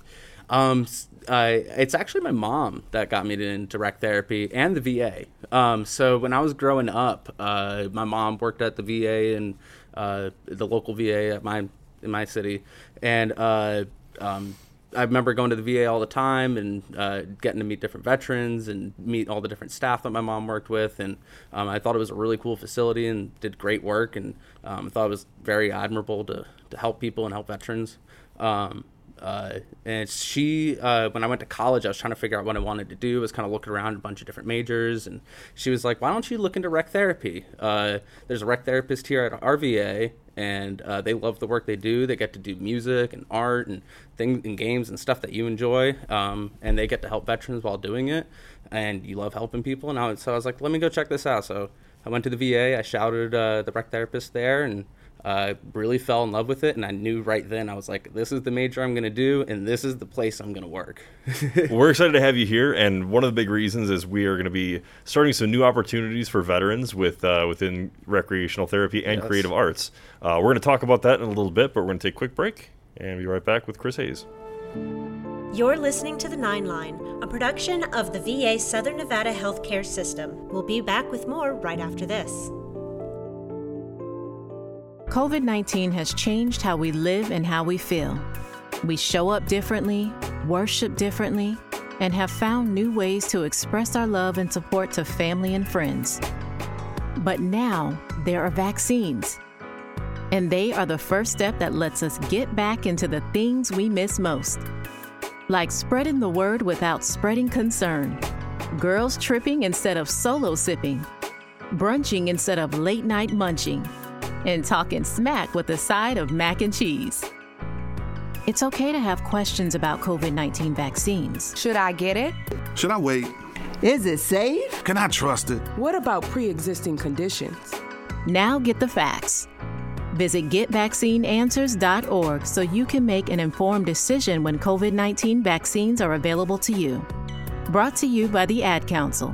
Um, 0.50 0.86
uh, 1.28 1.60
it's 1.78 1.94
actually 1.94 2.22
my 2.22 2.32
mom 2.32 2.84
that 2.92 3.10
got 3.10 3.26
me 3.26 3.34
into 3.34 3.78
rec 3.78 4.02
therapy 4.02 4.54
and 4.54 4.76
the 4.76 4.82
VA. 4.82 5.26
Um, 5.52 5.86
so 5.86 6.18
when 6.18 6.34
I 6.34 6.40
was 6.40 6.54
growing 6.54 6.90
up, 6.90 7.34
uh, 7.40 7.88
my 7.92 8.04
mom 8.04 8.38
worked 8.38 8.62
at 8.62 8.76
the 8.76 8.84
VA 8.84 9.36
and 9.36 9.58
uh, 9.94 10.32
the 10.46 10.68
local 10.68 10.94
VA 10.94 11.36
at 11.36 11.44
my 11.44 11.68
in 12.04 12.10
my 12.10 12.26
city, 12.26 12.64
and 13.02 13.32
uh, 13.38 13.86
um, 14.20 14.56
I 14.96 15.04
remember 15.04 15.34
going 15.34 15.50
to 15.52 15.56
the 15.56 15.62
VA 15.62 15.86
all 15.86 16.00
the 16.00 16.06
time 16.06 16.58
and 16.58 16.84
uh, 16.98 17.22
getting 17.42 17.60
to 17.60 17.66
meet 17.66 17.80
different 17.80 18.04
veterans 18.04 18.68
and 18.68 18.94
meet 18.98 19.30
all 19.30 19.40
the 19.40 19.48
different 19.48 19.72
staff 19.72 20.04
that 20.04 20.10
my 20.10 20.22
mom 20.22 20.48
worked 20.48 20.70
with. 20.70 21.00
And 21.00 21.18
um, 21.54 21.70
I 21.70 21.80
thought 21.80 21.96
it 21.96 22.00
was 22.00 22.10
a 22.10 22.16
really 22.16 22.38
cool 22.38 22.58
facility 22.58 23.08
and 23.08 23.38
did 23.40 23.58
great 23.58 23.84
work. 23.84 24.16
And 24.16 24.36
um, 24.64 24.88
I 24.88 24.90
thought 24.90 25.06
it 25.06 25.10
was 25.10 25.26
very 25.42 25.72
admirable 25.72 26.26
to, 26.26 26.46
to 26.70 26.78
help 26.78 27.00
people 27.00 27.26
and 27.26 27.34
help 27.34 27.48
veterans. 27.48 27.98
Um, 28.40 28.84
uh, 29.22 29.60
and 29.86 30.10
she, 30.10 30.80
uh, 30.80 31.10
when 31.10 31.24
I 31.24 31.28
went 31.28 31.40
to 31.42 31.46
college, 31.46 31.86
I 31.86 31.90
was 31.90 31.98
trying 31.98 32.12
to 32.12 32.20
figure 32.20 32.40
out 32.40 32.46
what 32.46 32.56
I 32.56 32.60
wanted 32.60 32.90
to 32.90 32.96
do. 32.96 33.20
I 33.20 33.22
was 33.22 33.32
kind 33.32 33.46
of 33.46 33.52
looking 33.52 33.72
around 33.72 33.96
a 33.96 34.00
bunch 34.00 34.22
of 34.22 34.26
different 34.26 34.48
majors, 34.48 35.06
and 35.06 35.22
she 35.54 35.70
was 35.70 35.86
like, 35.86 36.02
"Why 36.02 36.12
don't 36.12 36.30
you 36.32 36.38
look 36.38 36.56
into 36.56 36.70
rec 36.70 36.90
therapy? 36.90 37.46
Uh, 37.60 38.00
there's 38.28 38.42
a 38.42 38.46
rec 38.46 38.66
therapist 38.66 39.08
here 39.08 39.24
at 39.24 39.40
RVA, 39.42 40.12
and 40.36 40.82
uh, 40.82 41.02
they 41.02 41.14
love 41.14 41.40
the 41.40 41.48
work 41.48 41.66
they 41.66 41.76
do. 41.76 42.08
They 42.08 42.16
get 42.16 42.34
to 42.34 42.40
do 42.40 42.56
music 42.56 43.14
and 43.14 43.26
art 43.30 43.68
and 43.68 43.82
things 44.18 44.42
and 44.46 44.58
games 44.58 44.90
and 44.90 45.00
stuff 45.00 45.22
that 45.22 45.34
you 45.34 45.46
enjoy, 45.46 45.96
um, 46.10 46.52
and 46.62 46.78
they 46.78 46.88
get 46.88 47.02
to 47.04 47.08
help 47.08 47.26
veterans 47.26 47.64
while 47.64 47.78
doing 47.78 48.08
it. 48.08 48.28
And 48.72 49.06
you 49.06 49.18
love 49.18 49.34
helping 49.34 49.64
people. 49.64 49.90
And 49.90 50.00
I, 50.00 50.16
so 50.16 50.32
I 50.32 50.36
was 50.36 50.46
like, 50.46 50.62
let 50.62 50.72
me 50.72 50.80
go 50.80 50.88
check 50.88 51.10
this 51.10 51.26
out. 51.26 51.44
So 51.44 51.70
I 52.06 52.10
went 52.10 52.24
to 52.24 52.30
the 52.30 52.38
VA. 52.38 52.78
I 52.78 52.82
shouted 52.82 53.36
uh, 53.36 53.62
the 53.62 53.72
rec 53.72 53.92
therapist 53.92 54.34
there, 54.34 54.64
and 54.64 54.86
uh, 55.24 55.54
really 55.74 55.98
fell 55.98 56.24
in 56.24 56.32
love 56.32 56.48
with 56.48 56.64
it. 56.64 56.76
And 56.76 56.86
I 56.86 56.92
knew 56.92 57.22
right 57.22 57.48
then 57.48 57.70
I 57.70 57.74
was 57.76 57.88
like, 57.88 58.14
this 58.14 58.32
is 58.32 58.42
the 58.42 58.52
major 58.52 58.82
I'm 58.84 58.94
going 58.94 59.04
to 59.04 59.10
do, 59.10 59.46
and 59.48 59.68
this 59.68 59.84
is 59.84 59.98
the 59.98 60.06
place 60.06 60.40
I'm 60.40 60.52
going 60.54 60.64
to 60.64 60.68
work. 60.70 61.04
We're 61.70 61.92
excited 61.92 62.14
to 62.14 62.22
have 62.22 62.36
you 62.38 62.46
here, 62.46 62.74
and 62.74 63.12
one 63.12 63.24
of 63.24 63.28
the 63.30 63.36
big 63.36 63.50
reasons 63.50 63.90
is 63.90 64.08
we 64.08 64.26
are 64.26 64.36
going 64.36 64.46
to 64.46 64.50
be 64.50 64.82
starting 65.04 65.34
some 65.34 65.52
new 65.52 65.64
opportunities 65.64 66.28
for 66.30 66.42
veterans 66.42 66.96
with 66.96 67.24
uh, 67.24 67.46
within 67.48 67.92
recreational 68.06 68.66
therapy 68.68 69.06
and 69.06 69.20
Yes. 69.22 69.28
creative 69.28 69.52
arts. 69.52 69.92
Uh, 70.22 70.36
we're 70.38 70.46
going 70.50 70.56
to 70.56 70.60
talk 70.62 70.82
about 70.84 71.02
that 71.04 71.20
in 71.20 71.26
a 71.26 71.30
little 71.30 71.52
bit, 71.52 71.74
but 71.74 71.82
we're 71.82 71.88
going 71.88 72.00
to 72.00 72.08
take 72.08 72.16
a 72.16 72.18
quick 72.18 72.34
break 72.36 72.72
and 72.98 73.20
be 73.20 73.26
right 73.26 73.44
back 73.46 73.68
with 73.68 73.78
Chris 73.78 73.98
Hayes. 73.98 74.26
You're 75.54 75.76
listening 75.78 76.18
to 76.20 76.30
The 76.30 76.38
Nine 76.38 76.66
Line, 76.66 76.96
a 77.22 77.28
production 77.28 77.84
of 77.94 78.14
the 78.14 78.20
VA 78.22 78.58
Southern 78.58 78.98
Nevada 78.98 79.34
Healthcare 79.34 79.86
System. 79.86 80.48
We'll 80.48 80.64
be 80.64 80.80
back 80.82 81.12
with 81.12 81.28
more 81.28 81.54
right 81.54 81.80
after 81.80 82.06
this. 82.06 82.50
COVID 85.12 85.44
19 85.44 85.92
has 85.92 86.14
changed 86.14 86.62
how 86.62 86.78
we 86.78 86.94
live 86.94 87.32
and 87.32 87.46
how 87.46 87.66
we 87.66 87.78
feel. 87.78 88.18
We 88.86 88.96
show 88.96 89.28
up 89.28 89.46
differently, 89.46 90.10
worship 90.48 90.96
differently, 90.96 91.58
and 92.00 92.14
have 92.14 92.32
found 92.32 92.74
new 92.74 92.94
ways 92.94 93.28
to 93.28 93.44
express 93.44 93.98
our 93.98 94.08
love 94.08 94.38
and 94.38 94.52
support 94.52 94.94
to 94.94 95.04
family 95.04 95.54
and 95.54 95.68
friends. 95.68 96.22
But 97.18 97.42
now 97.42 98.00
there 98.24 98.42
are 98.42 98.50
vaccines. 98.50 99.38
And 100.32 100.50
they 100.50 100.72
are 100.72 100.86
the 100.86 100.98
first 100.98 101.34
step 101.34 101.60
that 101.60 101.74
lets 101.74 102.04
us 102.04 102.18
get 102.30 102.56
back 102.56 102.86
into 102.86 103.10
the 103.10 103.20
things 103.34 103.70
we 103.70 103.90
miss 103.90 104.18
most. 104.18 104.62
Like 105.50 105.72
spreading 105.72 106.22
the 106.22 106.30
word 106.30 106.62
without 106.62 107.04
spreading 107.04 107.50
concern, 107.50 108.18
girls 108.80 109.18
tripping 109.18 109.64
instead 109.64 109.98
of 109.98 110.10
solo 110.10 110.56
sipping, 110.56 111.06
brunching 111.74 112.30
instead 112.30 112.60
of 112.60 112.80
late 112.80 113.04
night 113.04 113.34
munching, 113.34 113.86
and 114.46 114.64
talking 114.64 115.04
smack 115.04 115.54
with 115.54 115.70
a 115.70 115.78
side 115.78 116.18
of 116.18 116.32
mac 116.32 116.62
and 116.62 116.74
cheese. 116.74 117.24
It's 118.48 118.64
okay 118.64 118.92
to 118.92 119.00
have 119.00 119.24
questions 119.24 119.76
about 119.76 120.02
COVID 120.02 120.34
19 120.34 120.74
vaccines. 120.74 121.54
Should 121.58 121.76
I 121.76 121.92
get 121.92 122.18
it? 122.18 122.34
Should 122.76 122.92
I 122.92 122.98
wait? 122.98 123.28
Is 123.82 124.06
it 124.06 124.20
safe? 124.20 124.84
Can 124.84 124.98
I 124.98 125.08
trust 125.08 125.52
it? 125.52 125.60
What 125.78 125.96
about 125.96 126.24
pre 126.24 126.48
existing 126.48 126.98
conditions? 126.98 127.76
Now 128.28 128.60
get 128.60 128.80
the 128.80 128.88
facts. 128.88 129.48
Visit 130.14 130.50
getvaccineanswers.org 130.50 132.46
so 132.46 132.62
you 132.62 132.86
can 132.86 133.06
make 133.06 133.30
an 133.30 133.40
informed 133.40 133.86
decision 133.86 134.44
when 134.44 134.60
COVID 134.60 134.92
19 134.94 135.42
vaccines 135.42 136.02
are 136.02 136.14
available 136.14 136.58
to 136.60 136.74
you. 136.74 137.06
Brought 137.70 137.96
to 137.98 138.08
you 138.08 138.28
by 138.28 138.46
the 138.46 138.64
Ad 138.64 138.88
Council. 138.88 139.34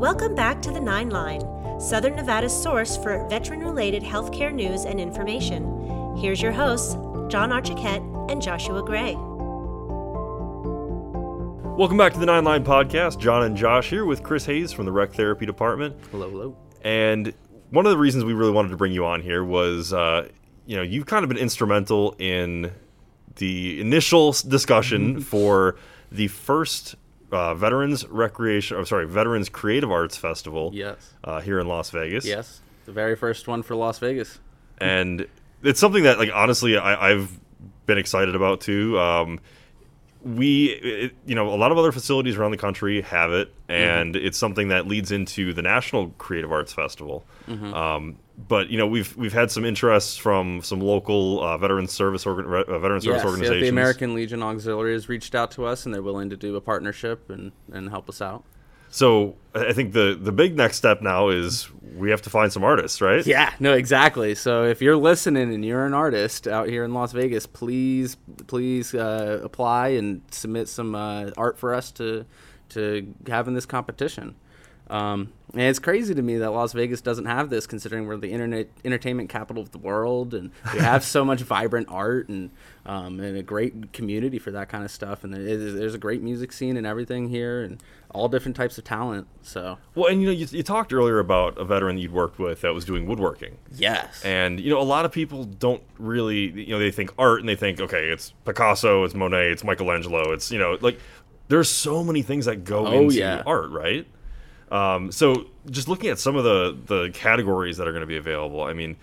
Welcome 0.00 0.34
back 0.34 0.62
to 0.62 0.70
The 0.70 0.80
Nine 0.80 1.10
Line, 1.10 1.42
Southern 1.78 2.16
Nevada's 2.16 2.56
source 2.56 2.96
for 2.96 3.28
veteran 3.28 3.60
related 3.60 4.02
healthcare 4.02 4.50
news 4.50 4.86
and 4.86 4.98
information. 4.98 6.16
Here's 6.16 6.40
your 6.40 6.52
hosts, 6.52 6.94
John 7.30 7.50
Archiquette 7.50 8.30
and 8.32 8.40
Joshua 8.40 8.82
Gray. 8.82 9.14
Welcome 11.76 11.98
back 11.98 12.14
to 12.14 12.18
the 12.18 12.24
Nine 12.24 12.44
Line 12.44 12.64
Podcast. 12.64 13.18
John 13.18 13.42
and 13.42 13.54
Josh 13.54 13.90
here 13.90 14.06
with 14.06 14.22
Chris 14.22 14.46
Hayes 14.46 14.72
from 14.72 14.86
the 14.86 14.92
Rec 14.92 15.12
Therapy 15.12 15.44
Department. 15.44 15.94
hello, 16.10 16.30
hello. 16.30 16.56
And 16.80 17.34
one 17.68 17.84
of 17.84 17.92
the 17.92 17.98
reasons 17.98 18.24
we 18.24 18.32
really 18.32 18.52
wanted 18.52 18.70
to 18.70 18.78
bring 18.78 18.92
you 18.92 19.04
on 19.04 19.20
here 19.20 19.44
was, 19.44 19.92
uh, 19.92 20.28
you 20.64 20.76
know, 20.76 20.82
you've 20.82 21.04
kind 21.04 21.24
of 21.24 21.28
been 21.28 21.36
instrumental 21.36 22.16
in 22.18 22.72
the 23.36 23.78
initial 23.82 24.32
discussion 24.32 25.20
for 25.20 25.76
the 26.10 26.28
first 26.28 26.94
uh, 27.32 27.54
Veterans 27.54 28.06
Recreation, 28.08 28.76
or 28.76 28.84
sorry, 28.84 29.06
Veterans 29.06 29.48
Creative 29.48 29.90
Arts 29.90 30.16
Festival 30.16 30.70
Yes. 30.74 31.14
uh, 31.24 31.40
here 31.40 31.60
in 31.60 31.66
Las 31.68 31.90
Vegas. 31.90 32.24
Yes. 32.24 32.60
The 32.86 32.92
very 32.92 33.14
first 33.16 33.46
one 33.48 33.62
for 33.62 33.74
Las 33.76 33.98
Vegas. 33.98 34.38
and 34.78 35.26
it's 35.62 35.78
something 35.78 36.04
that 36.04 36.18
like 36.18 36.30
honestly 36.34 36.76
I, 36.78 37.10
I've 37.10 37.38
been 37.86 37.98
excited 37.98 38.34
about 38.34 38.60
too. 38.62 38.98
Um, 38.98 39.40
we, 40.22 40.66
it, 40.66 41.12
you 41.24 41.34
know, 41.34 41.48
a 41.48 41.56
lot 41.56 41.72
of 41.72 41.78
other 41.78 41.92
facilities 41.92 42.36
around 42.36 42.50
the 42.50 42.56
country 42.58 43.00
have 43.02 43.32
it, 43.32 43.52
and 43.68 44.16
it's 44.16 44.36
something 44.36 44.68
that 44.68 44.86
leads 44.86 45.12
into 45.12 45.54
the 45.54 45.62
National 45.62 46.08
Creative 46.18 46.52
Arts 46.52 46.72
Festival. 46.74 47.24
Um, 47.48 48.16
but 48.48 48.70
you 48.70 48.78
know 48.78 48.86
we've 48.86 49.16
we've 49.16 49.32
had 49.32 49.50
some 49.50 49.64
interest 49.64 50.20
from 50.20 50.62
some 50.62 50.80
local 50.80 51.42
uh, 51.42 51.58
veteran 51.58 51.86
service 51.86 52.26
organ, 52.26 52.46
uh, 52.46 52.78
veteran 52.78 53.00
service 53.00 53.04
Yes, 53.04 53.24
yeah, 53.24 53.30
organizations. 53.30 53.62
the 53.62 53.68
American 53.68 54.14
Legion 54.14 54.42
Auxiliary 54.42 54.92
has 54.92 55.08
reached 55.08 55.34
out 55.34 55.50
to 55.52 55.64
us, 55.64 55.84
and 55.84 55.94
they're 55.94 56.02
willing 56.02 56.30
to 56.30 56.36
do 56.36 56.56
a 56.56 56.60
partnership 56.60 57.30
and, 57.30 57.52
and 57.72 57.90
help 57.90 58.08
us 58.08 58.20
out. 58.20 58.44
So 58.92 59.36
I 59.54 59.66
I 59.66 59.72
think 59.72 59.92
the 59.92 60.18
the 60.20 60.32
big 60.32 60.56
next 60.56 60.76
step 60.76 61.00
now 61.02 61.28
is 61.28 61.68
we 61.96 62.10
have 62.10 62.22
to 62.22 62.30
find 62.30 62.52
some 62.52 62.64
artists, 62.64 63.00
right? 63.00 63.24
Yeah, 63.26 63.52
no, 63.60 63.72
exactly. 63.72 64.34
So 64.34 64.64
if 64.64 64.80
you're 64.82 64.96
listening 64.96 65.52
and 65.54 65.64
you're 65.64 65.86
an 65.86 65.94
artist 65.94 66.48
out 66.48 66.68
here 66.68 66.84
in 66.84 66.92
Las 66.94 67.12
Vegas, 67.12 67.46
please, 67.46 68.16
please 68.46 68.94
uh, 68.94 69.40
apply 69.42 69.88
and 69.88 70.22
submit 70.30 70.68
some 70.68 70.94
uh, 70.94 71.30
art 71.36 71.58
for 71.58 71.74
us 71.74 71.90
to 71.92 72.24
to 72.70 73.12
have 73.28 73.46
in 73.48 73.54
this 73.54 73.66
competition. 73.66 74.34
Um, 74.90 75.32
and 75.52 75.62
it's 75.62 75.78
crazy 75.78 76.14
to 76.14 76.22
me 76.22 76.38
that 76.38 76.50
Las 76.50 76.72
Vegas 76.72 77.00
doesn't 77.00 77.24
have 77.26 77.48
this, 77.50 77.66
considering 77.66 78.06
we're 78.06 78.16
the 78.16 78.30
internet 78.30 78.68
entertainment 78.84 79.28
capital 79.30 79.62
of 79.62 79.70
the 79.72 79.78
world, 79.78 80.34
and 80.34 80.50
we 80.74 80.78
have 80.80 81.04
so 81.04 81.24
much 81.24 81.40
vibrant 81.40 81.88
art 81.90 82.28
and 82.28 82.50
um, 82.86 83.18
and 83.20 83.36
a 83.36 83.42
great 83.42 83.92
community 83.92 84.38
for 84.38 84.50
that 84.52 84.68
kind 84.68 84.84
of 84.84 84.90
stuff. 84.90 85.22
And 85.24 85.34
is- 85.36 85.74
there's 85.74 85.94
a 85.94 85.98
great 85.98 86.22
music 86.22 86.52
scene 86.52 86.76
and 86.76 86.86
everything 86.86 87.28
here, 87.28 87.62
and 87.62 87.82
all 88.12 88.28
different 88.28 88.56
types 88.56 88.78
of 88.78 88.84
talent. 88.84 89.26
So 89.42 89.78
Well, 89.94 90.06
and 90.06 90.20
you 90.20 90.26
know 90.26 90.32
you, 90.32 90.46
you 90.50 90.62
talked 90.64 90.92
earlier 90.92 91.18
about 91.20 91.56
a 91.58 91.64
veteran 91.64 91.98
you'd 91.98 92.12
worked 92.12 92.38
with 92.40 92.60
that 92.62 92.74
was 92.74 92.84
doing 92.84 93.06
woodworking. 93.06 93.56
yes, 93.74 94.24
And 94.24 94.58
you 94.60 94.70
know, 94.70 94.80
a 94.80 94.82
lot 94.82 95.04
of 95.04 95.12
people 95.12 95.44
don't 95.44 95.82
really, 95.98 96.50
you 96.50 96.68
know, 96.68 96.78
they 96.80 96.90
think 96.90 97.12
art 97.18 97.40
and 97.40 97.48
they 97.48 97.54
think, 97.56 97.80
okay, 97.80 98.06
it's 98.06 98.32
Picasso, 98.44 99.04
it's 99.04 99.14
Monet, 99.14 99.50
it's 99.50 99.62
Michelangelo, 99.64 100.32
it's 100.32 100.50
you 100.50 100.58
know, 100.58 100.76
like 100.80 100.98
there's 101.48 101.70
so 101.70 102.02
many 102.04 102.22
things 102.22 102.44
that 102.46 102.64
go 102.64 102.86
Oh, 102.86 103.02
into 103.02 103.16
yeah. 103.16 103.42
art, 103.46 103.70
right? 103.70 104.06
Um, 104.70 105.10
so 105.12 105.46
just 105.70 105.88
looking 105.88 106.10
at 106.10 106.18
some 106.18 106.36
of 106.36 106.44
the 106.44 106.76
the 106.86 107.10
categories 107.12 107.76
that 107.78 107.88
are 107.88 107.92
going 107.92 108.02
to 108.02 108.06
be 108.06 108.16
available, 108.16 108.62
I 108.62 108.72
mean, 108.72 108.96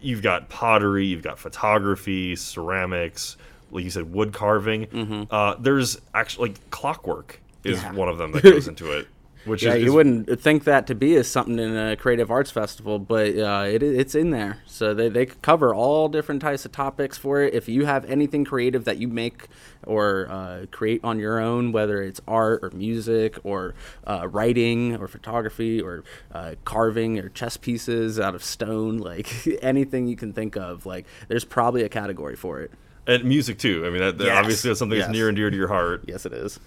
you've 0.00 0.22
got 0.22 0.48
pottery, 0.48 1.06
you've 1.06 1.22
got 1.22 1.38
photography, 1.38 2.34
ceramics, 2.36 3.36
like 3.70 3.84
you 3.84 3.90
said, 3.90 4.12
wood 4.12 4.32
carving. 4.32 5.26
Uh, 5.30 5.54
there's 5.58 6.00
actually 6.14 6.50
like 6.50 6.70
clockwork 6.70 7.40
is 7.64 7.78
Mm-hmm. 7.78 7.92
Yeah. 7.94 7.98
one 8.00 8.08
of 8.08 8.18
them 8.18 8.32
that 8.32 8.42
goes 8.42 8.66
into 8.68 8.92
it, 8.92 9.06
which 9.44 9.62
Yeah, 9.62 9.74
is, 9.74 9.82
you 9.82 9.88
is 9.88 9.92
wouldn't 9.94 10.40
think 10.40 10.64
that 10.64 10.86
to 10.88 10.94
be 10.94 11.16
as 11.16 11.28
something 11.28 11.58
in 11.58 11.76
a 11.76 11.96
creative 11.96 12.30
arts 12.30 12.50
festival, 12.50 12.98
but 12.98 13.36
uh, 13.36 13.64
it, 13.66 13.82
it's 13.82 14.14
in 14.14 14.30
there. 14.30 14.58
So 14.66 14.94
they, 14.94 15.08
they 15.08 15.26
cover 15.26 15.74
all 15.74 16.08
different 16.08 16.40
types 16.42 16.64
of 16.64 16.72
topics 16.72 17.18
for 17.18 17.40
it. 17.42 17.54
If 17.54 17.68
you 17.68 17.84
have 17.86 18.04
anything 18.06 18.44
creative 18.44 18.84
that 18.84 18.98
you 18.98 19.08
make 19.08 19.48
or 19.84 20.28
uh, 20.30 20.66
create 20.70 21.00
on 21.02 21.18
your 21.18 21.40
own, 21.40 21.72
whether 21.72 22.02
it's 22.02 22.20
art 22.28 22.60
or 22.62 22.70
music 22.70 23.38
or 23.44 23.74
uh, 24.06 24.28
writing 24.28 24.96
or 24.96 25.08
photography 25.08 25.80
or 25.80 26.04
uh, 26.32 26.54
carving 26.64 27.18
or 27.18 27.28
chess 27.30 27.56
pieces 27.56 28.20
out 28.20 28.34
of 28.34 28.44
stone, 28.44 28.98
like 28.98 29.28
anything 29.62 30.06
you 30.06 30.16
can 30.16 30.32
think 30.32 30.56
of, 30.56 30.86
like 30.86 31.06
there's 31.28 31.44
probably 31.44 31.82
a 31.82 31.88
category 31.88 32.36
for 32.36 32.60
it. 32.60 32.70
and 33.08 33.24
music 33.24 33.58
too. 33.58 33.84
I 33.84 33.90
mean, 33.90 33.98
that, 34.00 34.18
that 34.18 34.24
Yes. 34.26 34.38
obviously 34.38 34.68
that's 34.70 34.78
something 34.78 34.96
Yes. 34.98 35.08
that's 35.08 35.16
near 35.16 35.26
and 35.28 35.36
dear 35.36 35.50
to 35.50 35.56
your 35.56 35.66
heart. 35.68 36.04
Yes, 36.06 36.24
it 36.26 36.32
is. 36.32 36.60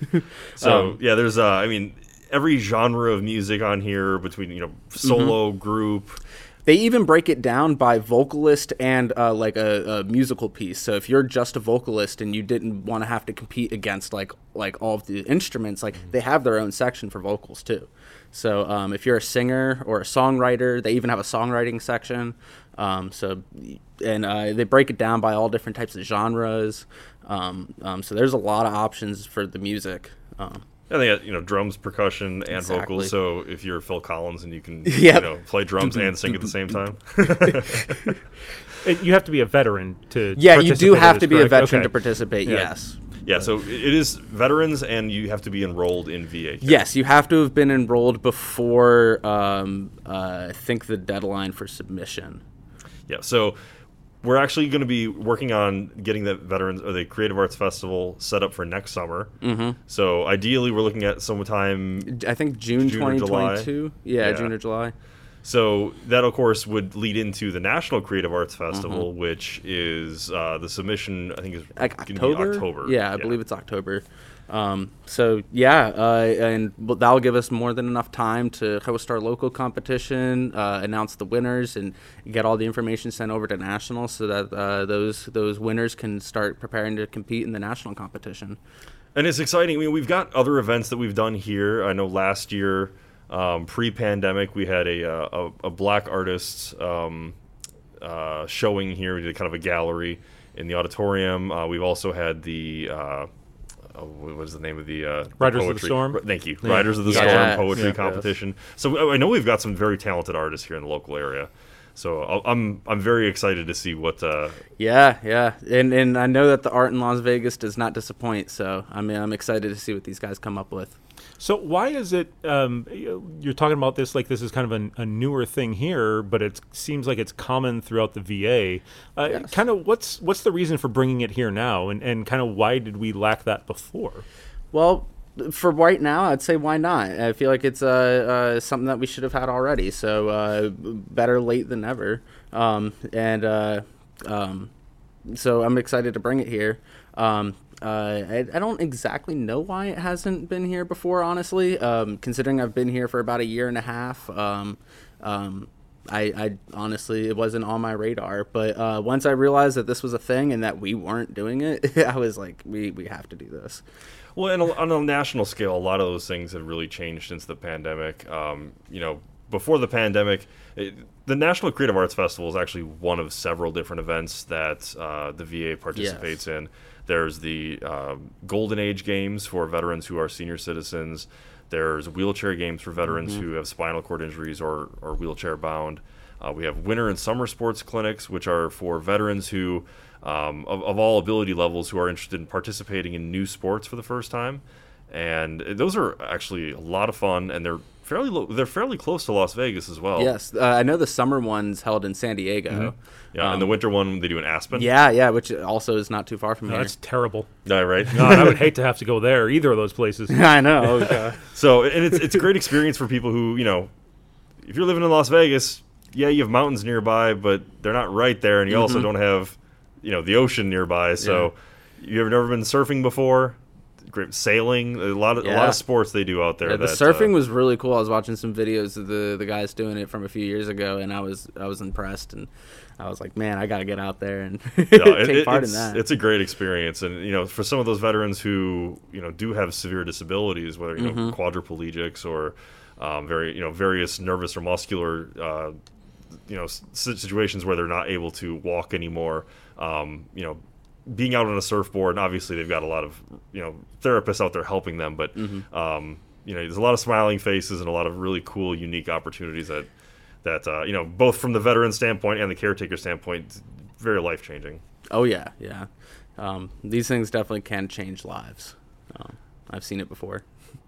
So 0.56 0.98
yeah, 1.00 1.16
there's 1.16 1.38
uh, 1.38 1.46
I 1.48 1.68
mean, 1.68 1.96
every 2.32 2.58
genre 2.58 3.12
of 3.12 3.24
music 3.24 3.62
on 3.62 3.82
here 3.82 4.18
between 4.18 4.52
you 4.52 4.60
know 4.62 4.72
solo 4.90 5.50
Mm-hmm. 5.50 5.58
group. 5.60 6.10
They 6.66 6.74
even 6.74 7.04
break 7.06 7.30
it 7.30 7.44
down 7.44 7.76
by 7.76 8.00
vocalist 8.00 8.74
and 8.80 9.14
uh, 9.16 9.32
like 9.36 9.56
a, 9.56 10.00
a 10.00 10.04
musical 10.04 10.50
piece. 10.50 10.80
So 10.80 10.94
if 10.94 11.08
you're 11.08 11.22
just 11.22 11.56
a 11.56 11.60
vocalist 11.60 12.22
and 12.22 12.36
you 12.36 12.42
didn't 12.42 12.86
want 12.86 13.04
to 13.04 13.08
have 13.08 13.24
to 13.28 13.34
compete 13.34 13.72
against 13.72 14.14
like 14.14 14.32
like 14.56 14.82
all 14.82 14.96
of 14.96 15.06
the 15.06 15.20
instruments, 15.22 15.84
like 15.84 15.96
they 16.12 16.22
have 16.22 16.44
their 16.44 16.58
own 16.58 16.72
section 16.72 17.12
for 17.12 17.20
vocals 17.22 17.62
too. 17.62 17.88
So 18.32 18.68
um, 18.68 18.94
if 18.94 19.06
you're 19.06 19.18
a 19.18 19.22
singer 19.22 19.84
or 19.86 20.02
a 20.02 20.04
songwriter, 20.04 20.82
they 20.82 20.94
even 20.94 21.12
have 21.12 21.20
a 21.20 21.24
songwriting 21.24 21.80
section. 21.80 22.34
Um, 22.80 23.12
so 23.12 23.44
and 24.04 24.26
uh, 24.26 24.52
they 24.54 24.64
break 24.64 24.90
it 24.90 24.98
down 24.98 25.22
by 25.22 25.34
all 25.36 25.50
different 25.50 25.76
types 25.76 25.96
of 25.96 26.02
genres. 26.02 26.88
Um, 27.28 27.76
um, 27.84 28.02
so 28.02 28.16
there's 28.16 28.34
a 28.34 28.38
lot 28.38 28.66
of 28.66 28.74
options 28.74 29.28
for 29.28 29.46
the 29.46 29.60
music. 29.60 30.10
And 30.90 31.02
they 31.02 31.08
got 31.08 31.24
you 31.26 31.32
know 31.34 31.42
drums, 31.42 31.78
percussion, 31.78 32.44
and 32.44 32.58
Exactly. 32.58 32.80
vocals. 32.98 33.10
So 33.10 33.40
if 33.40 33.66
you're 33.66 33.82
Phil 33.82 34.02
Collins 34.02 34.44
and 34.44 34.54
you 34.54 34.62
can 34.62 34.84
Yep. 34.86 35.16
you 35.16 35.22
know 35.22 35.40
play 35.48 35.64
drums 35.64 35.98
and 35.98 36.18
sing 36.18 36.36
at 36.36 36.42
the 36.42 36.48
same 36.48 36.68
time. 36.68 36.98
You 39.02 39.14
have 39.14 39.24
to 39.24 39.32
be 39.32 39.40
a 39.40 39.46
veteran 39.48 39.96
to. 40.12 40.36
yeah, 40.38 40.60
you 40.60 40.76
do 40.76 40.94
have 40.94 41.18
to 41.20 41.28
be 41.28 41.42
a 41.42 41.48
veteran 41.48 41.80
Okay. 41.80 41.84
to 41.84 41.90
participate. 41.90 42.48
Yeah. 42.48 42.58
Yes. 42.58 42.98
yeah, 43.26 43.40
so 43.40 43.58
it 43.58 43.68
it 43.68 43.94
is 43.96 44.14
veterans, 44.14 44.84
and 44.84 45.12
you 45.12 45.28
have 45.32 45.42
to 45.42 45.50
be 45.50 45.64
enrolled 45.64 46.08
in 46.08 46.28
VA. 46.28 46.58
Yes, 46.62 46.96
you 46.96 47.04
have 47.04 47.28
to 47.30 47.42
have 47.42 47.56
been 47.56 47.72
enrolled 47.72 48.22
before 48.22 49.26
um, 49.26 49.90
uh, 50.06 50.50
I 50.50 50.54
think 50.54 50.86
the 50.86 50.98
deadline 50.98 51.52
for 51.52 51.66
submission. 51.66 52.44
Yeah, 53.10 53.22
so 53.22 53.56
we're 54.26 54.38
actually 54.38 54.68
going 54.70 54.82
to 54.82 54.88
be 54.88 55.08
working 55.08 55.52
on 55.52 55.88
getting 56.04 56.24
the 56.24 56.36
veterans 56.36 56.82
or 56.82 56.92
the 56.92 57.06
Creative 57.06 57.38
Arts 57.38 57.56
Festival 57.56 58.16
set 58.20 58.44
up 58.44 58.54
for 58.54 58.66
next 58.66 58.92
summer. 58.92 59.30
Mm-hmm. 59.42 59.80
So 59.88 60.26
ideally, 60.28 60.72
we're 60.72 60.82
looking 60.82 61.04
at 61.04 61.22
sometime 61.22 62.20
I 62.28 62.34
think 62.34 62.58
June, 62.58 62.90
June 62.90 63.02
or 63.04 63.18
July? 63.18 63.56
2022. 63.58 63.92
Yeah, 64.04 64.30
Yeah. 64.30 64.34
June 64.34 64.52
or 64.52 64.58
July. 64.58 64.94
So 65.44 65.94
that, 66.08 66.24
of 66.24 66.34
course, 66.34 66.66
would 66.66 66.96
lead 66.96 67.18
into 67.18 67.52
the 67.52 67.60
National 67.60 68.02
Creative 68.02 68.34
Arts 68.34 68.56
Mm-hmm. 68.56 68.72
Festival, 68.74 69.14
which 69.14 69.62
is 69.64 70.32
uh, 70.32 70.58
the 70.58 70.68
submission. 70.68 71.32
I 71.38 71.42
think 71.42 71.56
is 71.56 71.64
Like 71.80 72.00
October. 72.02 72.54
October. 72.54 72.86
Yeah, 72.90 73.14
I 73.14 73.18
believe 73.18 73.40
it's 73.40 73.52
October. 73.52 74.04
Um, 74.48 74.92
so 75.08 75.42
yeah, 75.52 75.88
uh, 75.88 76.36
and 76.40 76.72
that'll 76.78 77.20
give 77.20 77.36
us 77.36 77.50
more 77.50 77.74
than 77.74 77.88
enough 77.88 78.12
time 78.12 78.50
to 78.52 78.80
host 78.82 79.10
our 79.10 79.20
local 79.20 79.50
competition, 79.50 80.54
uh, 80.54 80.82
announce 80.84 81.16
the 81.16 81.26
winners, 81.26 81.76
and 81.76 81.94
get 82.30 82.46
all 82.46 82.56
the 82.56 82.66
information 82.66 83.10
sent 83.12 83.32
over 83.32 83.48
to 83.48 83.58
national, 83.58 84.08
so 84.08 84.28
that 84.28 84.54
uh, 84.54 84.86
those 84.86 85.26
those 85.28 85.60
winners 85.60 85.96
can 85.96 86.20
start 86.20 86.60
preparing 86.60 86.96
to 86.98 87.08
compete 87.08 87.44
in 87.44 87.54
the 87.54 87.60
national 87.60 87.96
competition. 87.96 88.58
and 89.16 89.26
it's 89.26 89.40
exciting. 89.40 89.78
I 89.78 89.80
mean, 89.80 89.92
we've 89.92 90.08
got 90.08 90.34
other 90.36 90.60
events 90.60 90.90
that 90.90 90.98
we've 90.98 91.16
done 91.16 91.34
here. 91.34 91.84
I 91.84 91.94
know 91.94 92.06
last 92.06 92.52
year, 92.52 92.92
um, 93.32 93.66
pre-pandemic, 93.66 94.54
we 94.54 94.68
had 94.68 94.88
a 94.88 95.12
uh, 95.12 95.52
a, 95.64 95.68
a 95.68 95.70
black 95.72 96.08
artist 96.08 96.80
um, 96.80 97.34
uh, 98.00 98.46
showing 98.46 98.96
here. 98.96 99.16
We 99.16 99.22
did 99.22 99.36
kind 99.36 99.48
of 99.48 99.56
a 99.56 99.60
gallery 99.60 100.20
in 100.54 100.68
the 100.68 100.76
auditorium. 100.76 101.52
Uh, 101.52 101.66
we've 101.66 101.82
also 101.82 102.14
had 102.14 102.44
the. 102.44 102.90
Oh, 103.98 104.06
what 104.06 104.36
was 104.36 104.54
the 104.54 104.60
name 104.60 104.78
of 104.80 104.86
the 104.86 105.06
uh, 105.06 105.24
the 105.24 105.30
Riders 105.40 105.64
of 105.66 105.80
the 105.80 105.86
Storm? 105.86 106.20
Thank 106.26 106.46
you, 106.46 106.58
Riders 106.62 106.98
of 106.98 107.06
the 107.06 107.12
Yes. 107.12 107.30
Storm 107.30 107.56
poetry 107.68 107.86
Yeah. 107.86 107.92
competition. 107.94 108.56
So 108.76 108.98
I 109.12 109.14
I 109.14 109.18
know 109.18 109.28
we've 109.28 109.46
got 109.46 109.62
some 109.62 109.76
very 109.76 109.98
talented 109.98 110.36
artists 110.36 110.68
here 110.68 110.78
in 110.78 110.84
the 110.84 110.90
local 110.90 111.16
area. 111.18 111.50
So 111.98 112.24
I'll- 112.24 112.42
I'm 112.46 112.82
I'm 112.88 113.00
very 113.00 113.28
excited 113.28 113.68
to 113.68 113.74
see 113.74 113.94
what 113.94 114.22
uh, 114.22 114.50
Yeah, 114.78 115.18
yeah, 115.24 115.54
and 115.70 115.94
and 115.94 116.18
I 116.18 116.26
know 116.28 116.48
that 116.48 116.64
the 116.64 116.70
art 116.72 116.92
in 116.92 117.00
Las 117.00 117.20
Vegas 117.22 117.56
does 117.56 117.78
not 117.78 117.94
disappoint. 117.94 118.50
So 118.50 118.86
I 118.92 119.00
mean, 119.02 119.16
I'm 119.18 119.32
excited 119.32 119.70
to 119.70 119.76
see 119.78 119.94
what 119.94 120.04
these 120.04 120.20
guys 120.20 120.38
come 120.38 120.58
up 120.58 120.72
with. 120.74 120.98
So 121.38 121.56
why 121.58 121.90
is 121.90 122.14
it 122.14 122.32
um, 122.44 122.88
you're 123.40 123.54
talking 123.54 123.78
about 123.78 123.96
this 123.96 124.16
like 124.16 124.28
this 124.28 124.42
is 124.42 124.52
kind 124.52 124.72
of 124.72 124.82
a, 124.98 125.02
a 125.02 125.06
newer 125.06 125.46
thing 125.46 125.74
here, 125.74 126.24
but 126.24 126.42
it 126.42 126.62
seems 126.72 127.08
like 127.08 127.18
it's 127.18 127.32
common 127.32 127.82
throughout 127.82 128.14
the 128.14 128.22
VA. 128.22 128.84
Uh, 129.18 129.30
Yes. 129.32 129.52
Kind 129.52 129.70
of 129.70 129.86
what's 129.86 130.22
what's 130.22 130.44
the 130.44 130.52
reason 130.52 130.78
for 130.78 130.88
bringing 130.88 131.22
it 131.22 131.32
here 131.32 131.52
now, 131.52 131.90
and 131.90 132.02
and 132.02 132.26
kind 132.26 132.42
of 132.42 132.56
why 132.56 132.80
did 132.80 132.98
we 132.98 133.12
lack 133.12 133.44
that 133.44 133.66
before? 133.68 134.24
Well, 134.72 135.08
for 135.52 135.72
right 135.72 136.02
now, 136.02 136.24
I'd 136.26 136.42
say 136.42 136.56
why 136.56 136.78
not? 136.78 137.12
I 137.12 137.34
feel 137.34 137.50
like 137.50 137.66
it's 137.66 137.82
uh, 137.82 138.56
uh, 138.56 138.60
something 138.60 138.86
that 138.86 139.00
we 139.00 139.06
should 139.08 139.24
have 139.24 139.34
had 139.34 139.50
already. 139.50 139.92
So 139.92 140.30
uh, 140.30 140.70
better 140.70 141.42
late 141.42 141.68
than 141.68 141.82
never. 141.82 142.22
Um, 142.54 142.94
and 143.12 143.44
uh, 143.44 143.82
um, 144.26 144.70
so 145.34 145.64
I'm 145.64 145.78
excited 145.78 146.14
to 146.14 146.20
bring 146.20 146.40
it 146.40 146.48
here. 146.48 146.80
Um, 147.16 147.56
uh, 147.82 148.24
I, 148.30 148.46
I 148.54 148.60
don't 148.60 148.80
exactly 148.80 149.36
know 149.36 149.60
why 149.60 149.88
it 149.88 149.98
hasn't 149.98 150.50
been 150.50 150.66
here 150.66 150.86
before, 150.86 151.22
honestly. 151.24 151.78
Um, 151.78 152.18
considering 152.18 152.62
I've 152.62 152.74
been 152.74 152.90
here 152.90 153.08
for 153.08 153.20
about 153.20 153.42
a 153.42 153.46
year 153.46 153.68
and 153.68 153.78
a 153.78 153.82
half. 153.82 154.30
Um, 154.30 154.78
um, 155.22 155.68
I, 156.10 156.22
I 156.22 156.58
honestly 156.74 157.28
it 157.28 157.36
wasn't 157.36 157.66
on 157.66 157.82
my 157.82 157.92
radar, 157.92 158.44
but 158.44 158.78
uh, 158.78 159.02
once 159.04 159.26
I 159.26 159.32
realized 159.32 159.76
that 159.78 159.88
this 159.88 160.04
was 160.04 160.14
a 160.14 160.20
thing 160.20 160.54
and 160.54 160.64
that 160.64 160.80
we 160.80 160.94
weren't 160.94 161.34
doing 161.34 161.62
it, 161.62 161.98
I 162.08 162.18
was 162.18 162.38
like, 162.38 162.62
we, 162.66 162.92
we 162.92 163.06
have 163.06 163.28
to 163.30 163.36
do 163.36 163.50
this. 163.50 163.82
Well, 164.36 164.54
and 164.54 164.62
on 164.62 164.92
a 164.92 165.02
national 165.02 165.46
scale, 165.46 165.76
a 165.76 165.80
lot 165.80 166.02
of 166.02 166.08
those 166.08 166.28
things 166.28 166.52
have 166.52 166.66
really 166.66 166.88
changed 166.88 167.30
since 167.30 167.46
the 167.46 167.56
pandemic. 167.56 168.30
Um, 168.30 168.74
you 168.90 169.00
know, 169.00 169.22
before 169.50 169.80
the 169.80 169.88
pandemic, 169.88 170.48
it, 170.76 170.94
the 171.26 171.36
National 171.36 171.72
Creative 171.72 171.96
Arts 171.96 172.14
Festival 172.14 172.50
is 172.50 172.56
actually 172.56 172.84
one 172.84 173.20
of 173.20 173.32
several 173.32 173.72
different 173.72 174.02
events 174.02 174.44
that 174.44 174.94
uh, 175.00 175.32
the 175.32 175.46
VA 175.46 175.78
participates 175.78 176.48
in. 176.48 176.70
There's 177.06 177.40
the 177.40 177.80
uh, 177.84 178.16
Golden 178.48 178.80
Age 178.80 179.04
Games 179.04 179.46
for 179.46 179.66
veterans 179.68 180.08
who 180.08 180.18
are 180.18 180.28
senior 180.30 180.58
citizens. 180.58 181.28
There's 181.70 182.08
wheelchair 182.10 182.56
games 182.56 182.82
for 182.82 182.92
veterans 182.92 183.34
Mm-hmm. 183.34 183.42
who 183.44 183.52
have 183.54 183.68
spinal 183.68 184.02
cord 184.02 184.22
injuries 184.22 184.62
or 184.62 184.90
are 185.02 185.14
wheelchair 185.14 185.56
bound. 185.58 186.00
Uh, 186.42 186.52
we 186.52 186.66
have 186.66 186.80
winter 186.80 187.10
and 187.10 187.18
summer 187.18 187.48
sports 187.48 187.82
clinics, 187.82 188.30
which 188.30 188.48
are 188.48 188.70
for 188.70 189.00
veterans 189.00 189.48
who, 189.50 189.86
um, 190.22 190.66
of, 190.66 190.84
of 190.84 191.00
all 191.00 191.18
ability 191.18 191.54
levels, 191.54 191.90
who 191.90 191.98
are 192.00 192.10
interested 192.10 192.40
in 192.40 192.46
participating 192.46 193.14
in 193.14 193.32
new 193.32 193.46
sports 193.46 193.88
for 193.88 193.96
the 193.96 194.04
first 194.04 194.30
time. 194.32 194.62
And 195.12 195.62
those 195.62 195.96
are 195.96 196.22
actually 196.22 196.72
a 196.72 196.80
lot 196.80 197.08
of 197.10 197.16
fun, 197.16 197.50
and 197.50 197.66
they're 197.66 197.80
fairly 198.06 198.30
lo- 198.30 198.46
they're 198.46 198.66
fairly 198.68 198.98
close 198.98 199.26
to 199.26 199.32
Las 199.34 199.54
Vegas 199.56 199.90
as 199.90 200.00
well. 200.00 200.22
Yes, 200.22 200.54
uh, 200.54 200.62
I 200.64 200.84
know 200.84 200.96
the 200.96 201.08
summer 201.08 201.40
one's 201.40 201.82
held 201.82 202.06
in 202.06 202.14
San 202.14 202.36
Diego. 202.36 202.94
Yeah, 203.34 203.52
and 203.52 203.62
the 203.62 203.66
winter 203.66 203.90
one 203.90 204.20
they 204.20 204.28
do 204.30 204.38
in 204.38 204.46
Aspen. 204.46 204.78
Um, 204.78 204.82
Yeah, 204.82 205.10
yeah, 205.10 205.30
which 205.32 205.52
also 205.52 205.98
is 205.98 206.10
not 206.10 206.26
too 206.28 206.38
far 206.38 206.56
from 206.56 206.70
No, 206.70 206.76
here. 206.76 206.84
that's 206.84 206.98
terrible. 207.02 207.48
Yeah, 207.66 207.80
right. 207.80 208.06
God, 208.16 208.40
I 208.40 208.44
would 208.44 208.58
hate 208.58 208.76
to 208.76 208.84
have 208.84 209.00
to 209.00 209.06
go 209.06 209.20
there, 209.20 209.50
either 209.50 209.72
of 209.72 209.78
those 209.78 209.92
places. 209.92 210.30
I 210.32 210.62
know. 210.62 210.84
okay. 211.02 211.34
So, 211.54 211.84
and 211.84 212.06
it's 212.06 212.18
it's 212.18 212.36
a 212.36 212.40
great 212.40 212.56
experience 212.56 212.96
for 212.98 213.08
people 213.08 213.32
who 213.32 213.58
you 213.58 213.66
know, 213.66 213.90
if 214.68 214.76
you're 214.78 214.86
living 214.86 215.04
in 215.04 215.10
Las 215.10 215.28
Vegas, 215.30 215.82
yeah, 216.14 216.30
you 216.30 216.44
have 216.44 216.50
mountains 216.52 216.84
nearby, 216.86 217.34
but 217.34 217.64
they're 217.82 217.92
not 217.92 218.14
right 218.14 218.40
there, 218.40 218.62
and 218.62 218.72
you 218.72 218.78
also 218.78 219.02
don't 219.02 219.16
have, 219.16 219.58
you 220.02 220.12
know, 220.12 220.22
the 220.22 220.36
ocean 220.36 220.70
nearby. 220.70 221.16
So, 221.16 221.54
you 222.02 222.20
have 222.22 222.30
never 222.30 222.48
been 222.48 222.62
surfing 222.62 223.02
before? 223.02 223.56
Great 224.12 224.34
sailing, 224.34 224.96
a 224.96 225.00
lot 225.16 225.38
of 225.38 225.46
a 225.46 225.54
lot 225.54 225.68
of 225.70 225.76
sports 225.76 226.12
they 226.12 226.24
do 226.24 226.42
out 226.44 226.58
there. 226.58 226.70
Yeah, 226.72 226.76
the 226.78 226.88
that, 226.88 226.98
surfing 226.98 227.32
uh, 227.32 227.34
was 227.34 227.50
really 227.50 227.76
cool. 227.78 227.94
I 227.94 228.00
was 228.00 228.10
watching 228.10 228.36
some 228.36 228.54
videos 228.54 228.98
of 228.98 229.08
the 229.08 229.36
the 229.38 229.46
guys 229.46 229.74
doing 229.74 229.98
it 229.98 230.10
from 230.10 230.24
a 230.24 230.30
few 230.30 230.46
years 230.46 230.68
ago, 230.68 230.98
and 230.98 231.12
I 231.14 231.20
was 231.22 231.50
I 231.60 231.66
was 231.68 231.82
impressed, 231.82 232.34
and 232.34 232.48
I 233.00 233.10
was 233.10 233.20
like, 233.20 233.36
man, 233.36 233.58
I 233.58 233.66
got 233.66 233.80
to 233.80 233.86
get 233.86 234.00
out 234.00 234.20
there 234.20 234.42
and 234.42 234.60
take 234.76 234.88
it- 234.94 235.46
part 235.46 235.64
in 235.64 235.72
that. 235.74 235.98
It's 235.98 236.12
a 236.12 236.16
great 236.16 236.40
experience, 236.42 237.02
and 237.02 237.26
you 237.26 237.32
know, 237.32 237.46
for 237.46 237.64
some 237.64 237.80
of 237.80 237.86
those 237.86 238.00
veterans 238.00 238.40
who 238.40 239.00
you 239.12 239.22
know 239.22 239.32
do 239.32 239.54
have 239.54 239.74
severe 239.74 240.04
disabilities, 240.04 240.78
whether 240.78 240.98
you 240.98 241.10
Mm-hmm. 241.10 241.28
know 241.28 241.32
quadriplegics 241.32 242.26
or 242.26 242.56
um, 243.00 243.28
very 243.28 243.54
you 243.56 243.62
know 243.62 243.72
various 243.72 244.20
nervous 244.20 244.56
or 244.56 244.62
muscular 244.62 245.30
uh, 245.42 245.72
you 246.48 246.56
know 246.56 246.68
situations 246.94 247.66
where 247.66 247.76
they're 247.76 247.88
not 247.88 248.10
able 248.10 248.32
to 248.32 248.56
walk 248.56 248.94
anymore. 248.94 249.46
Um, 249.78 250.26
you 250.34 250.44
know, 250.44 250.58
being 251.14 251.36
out 251.36 251.46
on 251.46 251.58
a 251.58 251.62
surfboard, 251.62 252.16
and 252.16 252.20
obviously 252.20 252.56
they've 252.56 252.70
got 252.70 252.84
a 252.84 252.88
lot 252.88 253.04
of 253.04 253.22
you 253.54 253.62
know 253.62 253.76
therapists 254.02 254.44
out 254.44 254.54
there 254.54 254.64
helping 254.64 254.98
them, 254.98 255.16
but 255.16 255.36
Mm-hmm. 255.36 255.76
um, 255.76 256.18
you 256.46 256.54
know, 256.54 256.62
there's 256.62 256.78
a 256.78 256.82
lot 256.82 256.94
of 256.94 257.00
smiling 257.00 257.40
faces 257.40 257.80
and 257.80 257.90
a 257.90 257.92
lot 257.92 258.06
of 258.06 258.18
really 258.20 258.42
cool, 258.46 258.76
unique 258.76 259.10
opportunities 259.10 259.68
that 259.68 259.86
that 260.44 260.68
uh, 260.68 260.84
you 260.84 260.94
know 260.94 261.04
both 261.06 261.38
from 261.38 261.54
the 261.54 261.60
veteran 261.60 261.92
standpoint 261.92 262.40
and 262.40 262.52
the 262.52 262.56
caretaker 262.56 262.98
standpoint, 262.98 263.62
very 263.98 264.22
life 264.22 264.42
changing. 264.44 264.80
oh 265.12 265.24
yeah, 265.24 265.50
yeah. 265.60 265.88
Um, 266.38 266.70
these 266.84 267.08
things 267.08 267.32
definitely 267.32 267.62
can 267.62 267.88
change 267.88 268.26
lives. 268.26 268.76
Um, 269.16 269.38
I've 269.70 269.84
seen 269.84 270.00
it 270.00 270.10
before. 270.10 270.44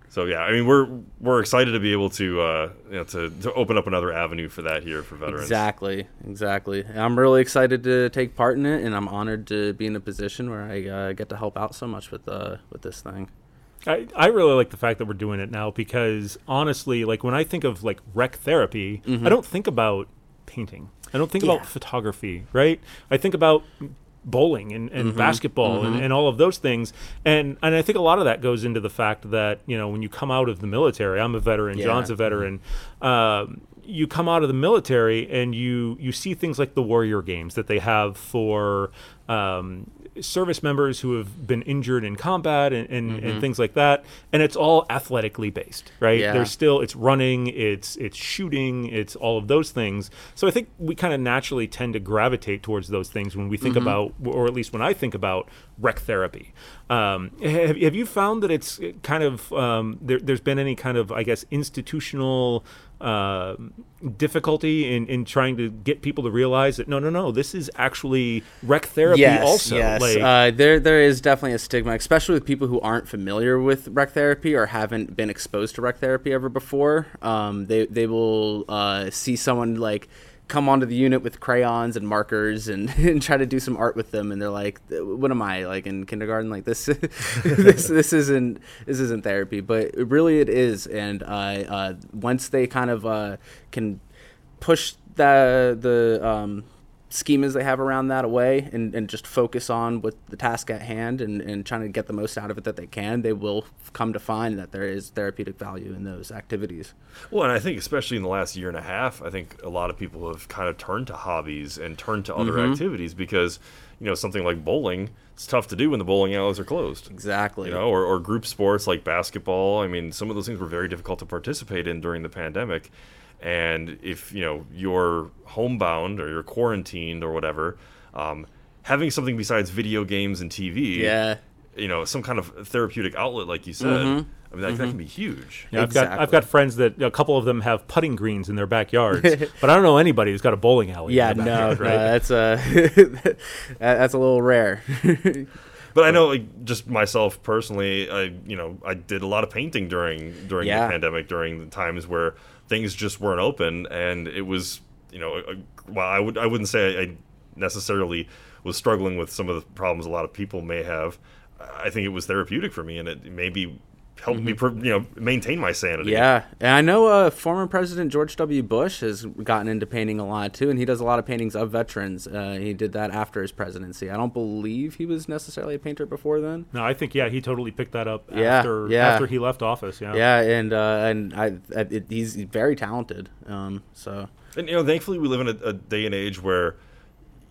So 0.10 0.26
yeah, 0.26 0.40
I 0.40 0.52
mean 0.52 0.66
we're 0.66 0.88
we're 1.20 1.40
excited 1.42 1.72
to 1.74 1.80
be 1.80 1.92
able 1.92 2.10
to 2.12 2.42
uh, 2.42 2.70
you 2.90 2.96
know 2.96 3.04
to, 3.06 3.30
to 3.30 3.54
open 3.54 3.78
up 3.78 3.88
another 3.88 4.12
avenue 4.12 4.50
for 4.50 4.62
that 4.64 4.84
here 4.84 5.04
for 5.04 5.16
veterans. 5.16 5.44
Exactly, 5.44 6.08
exactly. 6.28 6.86
I'm 6.96 7.18
really 7.20 7.42
excited 7.42 7.84
to 7.84 8.10
take 8.10 8.36
part 8.36 8.58
in 8.58 8.66
it, 8.66 8.84
and 8.84 8.96
I'm 8.96 9.08
honored 9.08 9.46
to 9.48 9.74
be 9.74 9.86
in 9.86 9.96
a 9.96 10.00
position 10.00 10.50
where 10.50 10.64
I 10.64 10.88
uh, 10.88 11.14
get 11.14 11.30
to 11.30 11.38
help 11.38 11.58
out 11.58 11.76
so 11.76 11.88
much 11.88 12.10
with 12.12 12.28
uh, 12.28 12.58
with 12.72 12.82
this 12.82 13.02
thing. 13.02 13.30
I, 13.86 14.08
I 14.16 14.26
really 14.28 14.54
like 14.54 14.72
the 14.72 14.78
fact 14.78 14.98
that 15.00 15.06
we're 15.06 15.14
doing 15.14 15.40
it 15.40 15.52
now 15.52 15.72
because 15.72 16.38
honestly, 16.48 17.06
like 17.06 17.24
when 17.24 17.34
I 17.36 17.44
think 17.44 17.64
of 17.64 17.84
like 17.84 18.00
rec 18.14 18.38
therapy, 18.38 19.02
I 19.08 19.30
don't 19.30 19.46
think 19.46 19.68
about 19.68 20.08
painting. 20.46 20.90
I 21.14 21.18
don't 21.18 21.30
think 21.32 21.44
Yeah. 21.46 21.54
about 21.54 21.66
photography, 21.66 22.46
right? 22.54 22.82
I 23.12 23.18
think 23.18 23.34
about 23.34 23.64
bowling 24.28 24.74
and, 24.74 24.92
and 24.92 25.10
mm-hmm. 25.10 25.18
basketball 25.18 25.86
And, 25.86 25.96
mm-hmm. 25.96 26.04
and 26.04 26.14
all 26.14 26.28
of 26.28 26.38
those 26.38 26.58
things. 26.58 26.94
And 27.26 27.58
and 27.64 27.74
I 27.74 27.82
think 27.82 27.98
a 27.98 28.02
lot 28.02 28.20
of 28.20 28.26
that 28.26 28.42
goes 28.42 28.64
into 28.64 28.80
the 28.80 28.90
fact 28.90 29.32
that, 29.32 29.62
you 29.66 29.78
know, 29.78 29.88
when 29.88 30.02
you 30.04 30.10
come 30.10 30.30
out 30.30 30.50
of 30.50 30.60
the 30.60 30.68
military, 30.68 31.20
I'm 31.20 31.34
a 31.34 31.40
veteran, 31.40 31.78
Yeah. 31.78 31.86
John's 31.86 32.10
a 32.10 32.14
mm-hmm. 32.14 32.22
veteran, 32.22 32.60
um, 33.02 33.62
you 33.88 34.06
come 34.08 34.28
out 34.28 34.44
of 34.44 34.50
the 34.50 34.54
military 34.54 35.30
and 35.32 35.56
you 35.56 35.98
you 36.00 36.12
see 36.12 36.34
things 36.34 36.60
like 36.60 36.74
the 36.74 36.84
warrior 36.84 37.22
games 37.22 37.56
that 37.56 37.68
they 37.68 37.80
have 37.80 38.18
for 38.18 38.92
um, 39.30 39.90
service 40.22 40.64
members 40.64 41.02
who 41.02 41.18
have 41.18 41.46
been 41.46 41.62
injured 41.64 42.04
in 42.04 42.16
combat 42.16 42.74
and, 42.74 42.90
and, 42.90 43.20
and 43.20 43.42
things 43.42 43.60
like 43.60 43.74
that. 43.74 44.04
And 44.32 44.42
it's 44.42 44.56
all 44.56 44.86
athletically 44.90 45.50
based 45.50 45.92
right? 46.00 46.20
Yeah. 46.20 46.34
there's 46.34 46.52
still 46.52 46.82
it's 46.82 46.96
running 46.96 47.48
it's 47.48 47.96
it's 47.98 48.18
shooting 48.18 48.88
it's 48.88 49.16
all 49.16 49.38
of 49.38 49.48
those 49.48 49.72
things. 49.72 50.10
So 50.36 50.48
i 50.48 50.52
think 50.52 50.70
we 50.78 50.96
kind 50.96 51.14
of 51.14 51.20
naturally 51.20 51.68
tend 51.68 51.94
to 51.94 52.00
gravitate 52.00 52.64
towards 52.64 52.88
those 52.90 53.10
things 53.10 53.36
when 53.36 53.48
we 53.50 53.58
think 53.58 53.76
about 53.76 54.14
or 54.26 54.46
at 54.46 54.54
least 54.54 54.74
when 54.74 54.82
i 54.82 54.94
think 54.94 55.14
about 55.14 55.50
rec 55.80 56.00
therapy. 56.00 56.54
Um, 56.90 57.32
have, 57.44 57.78
have 57.78 57.96
you 57.96 58.06
found 58.06 58.42
that 58.44 58.52
it's 58.52 58.80
kind 59.04 59.24
of 59.24 59.52
um, 59.54 60.00
there, 60.02 60.20
there's 60.20 60.42
been 60.42 60.60
any 60.60 60.76
kind 60.76 60.98
of 60.98 61.12
i 61.12 61.24
guess 61.24 61.46
institutional 61.52 62.66
uh, 63.02 63.56
difficulty 64.18 64.96
in, 64.96 65.08
in 65.08 65.26
trying 65.26 65.58
to 65.58 65.70
get 65.70 66.02
people 66.02 66.24
to 66.24 66.32
realize 66.32 66.78
that 66.78 66.88
no 66.88 67.00
no 67.00 67.10
no 67.10 67.32
this 67.32 67.56
is 67.56 67.70
actually 67.76 68.44
rec 68.64 68.86
therapy 68.86 69.22
yes, 69.22 69.44
also 69.44 69.78
yes. 69.78 70.02
like 70.02 70.18
uh, 70.18 70.52
there 70.52 70.80
there 70.80 71.02
is 71.02 71.22
definitely 71.22 71.54
a 71.54 71.60
stigma, 71.60 71.94
especially 71.94 72.34
with 72.34 72.46
people 72.46 72.68
who 72.68 72.80
aren't 72.82 73.08
familiar 73.08 73.60
with 73.60 73.88
rec 73.90 74.12
therapy 74.12 74.56
or 74.56 74.68
haven't 74.68 75.16
been 75.16 75.30
exposed 75.30 75.76
to 75.76 75.82
rec 75.82 76.00
therapy 76.00 76.32
ever 76.34 76.50
before. 76.50 77.08
Um, 77.22 77.66
they 77.68 77.86
they 77.86 78.08
will 78.08 78.66
uh, 78.70 79.10
see 79.10 79.36
someone 79.36 79.76
like 79.76 80.08
come 80.48 80.70
onto 80.70 80.86
the 80.86 80.96
unit 80.96 81.22
with 81.22 81.40
crayons 81.40 81.98
and 81.98 82.08
markers 82.08 82.68
and, 82.68 82.90
and 82.98 83.22
try 83.22 83.38
to 83.38 83.46
do 83.46 83.60
some 83.60 83.76
art 83.78 83.96
with 83.96 84.12
them 84.12 84.32
and 84.32 84.42
they're 84.42 84.50
like 84.50 84.80
what 84.90 85.32
am 85.32 85.42
i 85.42 85.66
like 85.66 85.86
in 85.86 86.06
kindergarten? 86.06 86.50
Like 86.50 86.66
this 86.66 86.86
this 87.44 87.88
this 87.88 88.14
isn't 88.14 88.60
this 88.86 89.00
isn't 89.00 89.24
therapy. 89.24 89.62
But 89.62 89.92
really 89.96 90.40
it 90.40 90.50
is 90.50 90.88
and 90.88 91.24
uh, 91.24 91.26
uh, 91.28 91.94
once 92.14 92.50
they 92.50 92.68
kind 92.68 92.90
of 92.90 93.06
uh, 93.06 93.38
can 93.72 94.00
push 94.60 94.94
the 95.16 95.78
the 95.80 96.26
um, 96.28 96.64
schemas 97.10 97.54
they 97.54 97.64
have 97.64 97.80
around 97.80 98.10
that 98.10 98.26
away 98.26 98.70
and, 98.74 98.94
and 98.94 99.08
just 99.08 99.26
focus 99.26 99.70
on 99.70 100.02
with 100.02 100.16
the 100.28 100.36
task 100.36 100.70
at 100.70 100.82
hand 100.82 101.22
and, 101.22 101.42
and 101.42 101.66
trying 101.66 101.82
to 101.82 101.88
get 101.88 102.08
the 102.08 102.14
most 102.14 102.38
out 102.38 102.52
of 102.52 102.58
it 102.58 102.66
that 102.66 102.76
they 102.76 102.86
can, 102.88 103.22
they 103.22 103.32
will 103.32 103.66
come 103.94 104.12
to 104.12 104.20
find 104.20 104.60
that 104.60 104.74
there 104.74 104.84
is 104.84 105.10
therapeutic 105.10 105.58
value 105.58 105.94
in 105.94 106.04
those 106.04 106.32
activities. 106.32 106.94
Well, 107.32 107.44
and 107.44 107.52
I 107.54 107.60
think 107.60 107.78
especially 107.80 108.18
in 108.18 108.24
the 108.24 108.30
last 108.30 108.58
year 108.58 108.68
and 108.68 108.78
a 108.78 108.82
half, 108.82 109.22
I 109.22 109.30
think 109.30 109.62
a 109.64 109.70
lot 109.70 109.90
of 109.90 109.98
people 109.98 110.28
have 110.28 110.50
kind 110.50 110.68
of 110.68 110.78
turned 110.78 111.08
to 111.08 111.14
hobbies 111.14 111.78
and 111.78 111.98
turned 111.98 112.26
to 112.26 112.36
other 112.36 112.54
Mm-hmm. 112.54 112.72
activities 112.74 113.14
because 113.14 113.60
you 114.00 114.06
know 114.06 114.16
something 114.16 114.44
like 114.44 114.64
bowling, 114.64 115.10
it's 115.34 115.46
tough 115.48 115.68
to 115.68 115.76
do 115.76 115.90
when 115.92 116.00
the 116.00 116.06
bowling 116.06 116.34
alleys 116.36 116.60
are 116.60 116.64
closed. 116.64 117.10
Exactly. 117.12 117.70
You 117.70 117.76
know, 117.76 117.90
or, 117.90 118.04
or 118.04 118.20
group 118.20 118.46
sports 118.46 118.88
like 118.88 119.04
basketball. 119.04 119.80
I 119.82 119.88
mean, 119.88 120.12
some 120.12 120.30
of 120.30 120.36
those 120.36 120.48
things 120.48 120.60
were 120.60 120.68
very 120.68 120.88
difficult 120.88 121.20
to 121.20 121.26
participate 121.26 121.88
in 121.88 122.02
during 122.02 122.24
the 122.24 122.30
pandemic. 122.30 122.92
And 123.42 124.00
if 124.02 124.34
you 124.34 124.42
know 124.42 124.66
you're 124.74 125.30
homebound 125.46 126.20
or 126.20 126.28
you're 126.30 126.44
quarantined 126.44 127.24
or 127.24 127.32
whatever, 127.32 127.78
um, 128.14 128.48
having 128.84 129.12
something 129.12 129.38
besides 129.38 129.70
video 129.70 130.04
games 130.04 130.42
and 130.42 130.50
TV, 130.50 130.98
Yeah. 130.98 131.38
you 131.76 131.88
know, 131.88 132.04
some 132.06 132.24
kind 132.24 132.40
of 132.40 132.68
therapeutic 132.68 133.16
outlet, 133.16 133.48
like 133.48 133.68
you 133.68 133.74
said, 133.74 134.02
I 134.02 134.04
mean, 134.04 134.26
that, 134.62 134.78
that 134.78 134.88
can 134.90 134.98
be 134.98 135.06
huge. 135.06 135.68
Yeah, 135.72 135.84
I've 135.84 135.94
got 135.94 136.08
I've 136.20 136.32
got 136.32 136.46
friends 136.46 136.78
that 136.78 137.00
a 137.02 137.12
couple 137.12 137.38
of 137.38 137.46
them 137.46 137.62
have 137.62 137.88
putting 137.88 138.16
greens 138.16 138.50
in 138.50 138.56
their 138.56 138.66
backyards, 138.66 139.22
but 139.62 139.70
I 139.70 139.76
don't 139.76 139.84
know 139.84 139.98
anybody 139.98 140.32
who's 140.32 140.42
got 140.42 140.54
a 140.54 140.58
bowling 140.58 140.90
alley. 140.90 141.14
Yeah, 141.14 141.32
in 141.32 141.38
no, 141.38 141.44
their 141.44 141.76
backyard, 141.76 141.80
no, 141.80 141.86
right? 141.86 141.98
that's 141.98 142.32
uh, 142.32 143.34
that's 143.80 144.14
a 144.14 144.18
little 144.18 144.42
rare. 144.42 144.82
But 145.94 146.04
I 146.04 146.12
know, 146.12 146.28
like, 146.28 146.64
just 146.64 146.88
myself 146.88 147.42
personally, 147.42 148.08
I 148.08 148.32
you 148.46 148.56
know 148.56 148.78
I 148.86 148.94
did 148.94 149.24
a 149.24 149.26
lot 149.28 149.44
of 149.44 149.50
painting 149.50 149.88
during 149.88 150.32
during 150.48 150.68
Yeah. 150.68 150.86
the 150.86 150.92
pandemic, 150.92 151.28
during 151.28 151.60
the 151.60 151.66
times 151.66 152.06
where 152.06 152.36
things 152.68 152.94
just 152.94 153.20
weren't 153.20 153.40
open, 153.40 153.88
and 153.88 154.28
it 154.28 154.44
was 154.44 154.82
you 155.12 155.20
know, 155.20 155.38
a, 155.38 155.92
well, 155.92 156.08
I 156.08 156.20
would 156.20 156.38
I 156.38 156.46
wouldn't 156.46 156.70
say 156.70 157.02
I 157.02 157.16
necessarily 157.56 158.28
was 158.64 158.78
struggling 158.78 159.18
with 159.18 159.32
some 159.32 159.50
of 159.50 159.56
the 159.56 159.62
problems 159.72 160.06
a 160.06 160.10
lot 160.10 160.26
of 160.26 160.34
people 160.34 160.62
may 160.62 160.84
have. 160.84 161.18
I 161.60 161.90
think 161.90 162.06
it 162.06 162.10
was 162.10 162.26
therapeutic 162.26 162.74
for 162.74 162.84
me, 162.84 162.98
and 162.98 163.08
it 163.08 163.26
maybe 163.26 163.80
helped 164.24 164.42
me, 164.42 164.54
you 164.84 164.92
know, 164.92 165.06
maintain 165.16 165.60
my 165.60 165.72
sanity. 165.72 166.12
Mm-hmm. 166.12 166.18
Yeah, 166.18 166.44
and 166.60 166.72
I 166.72 166.82
know 166.82 167.08
uh, 167.08 167.30
former 167.30 167.68
President 167.68 168.12
George 168.12 168.36
W. 168.36 168.64
Bush 168.64 169.02
has 169.02 169.26
gotten 169.26 169.68
into 169.68 169.86
painting 169.86 170.20
a 170.20 170.28
lot 170.28 170.54
too, 170.54 170.70
and 170.70 170.78
he 170.80 170.86
does 170.86 171.00
a 171.00 171.04
lot 171.04 171.20
of 171.20 171.26
paintings 171.26 171.56
of 171.56 171.72
veterans. 171.72 172.28
Uh, 172.28 172.58
he 172.60 172.74
did 172.74 172.92
that 172.94 173.12
after 173.12 173.42
his 173.42 173.52
presidency. 173.52 174.10
I 174.10 174.18
don't 174.18 174.34
believe 174.34 174.96
he 174.96 175.06
was 175.06 175.28
necessarily 175.30 175.76
a 175.76 175.80
painter 175.80 176.06
before 176.06 176.42
then. 176.42 176.66
No, 176.74 176.84
I 176.84 176.94
think 176.94 177.16
yeah, 177.16 177.30
he 177.30 177.42
totally 177.42 177.72
picked 177.72 177.92
that 177.94 178.08
up 178.08 178.30
Yeah, 178.34 178.58
after 178.58 178.88
yeah. 178.90 179.08
after 179.08 179.28
he 179.28 179.40
left 179.40 179.62
office. 179.62 180.02
Yeah, 180.02 180.16
Yeah, 180.16 180.42
and 180.42 180.74
uh, 180.74 181.00
and 181.06 181.34
I, 181.34 181.46
I 181.76 181.82
it, 181.90 182.06
he's 182.10 182.36
very 182.36 182.76
talented. 182.76 183.30
Um, 183.46 183.84
so 183.94 184.28
And 184.56 184.68
you 184.68 184.76
know, 184.76 184.86
thankfully, 184.86 185.20
we 185.20 185.28
live 185.28 185.42
in 185.42 185.48
a, 185.48 185.70
a 185.70 185.74
day 185.74 186.06
and 186.06 186.16
age 186.16 186.42
where, 186.42 186.76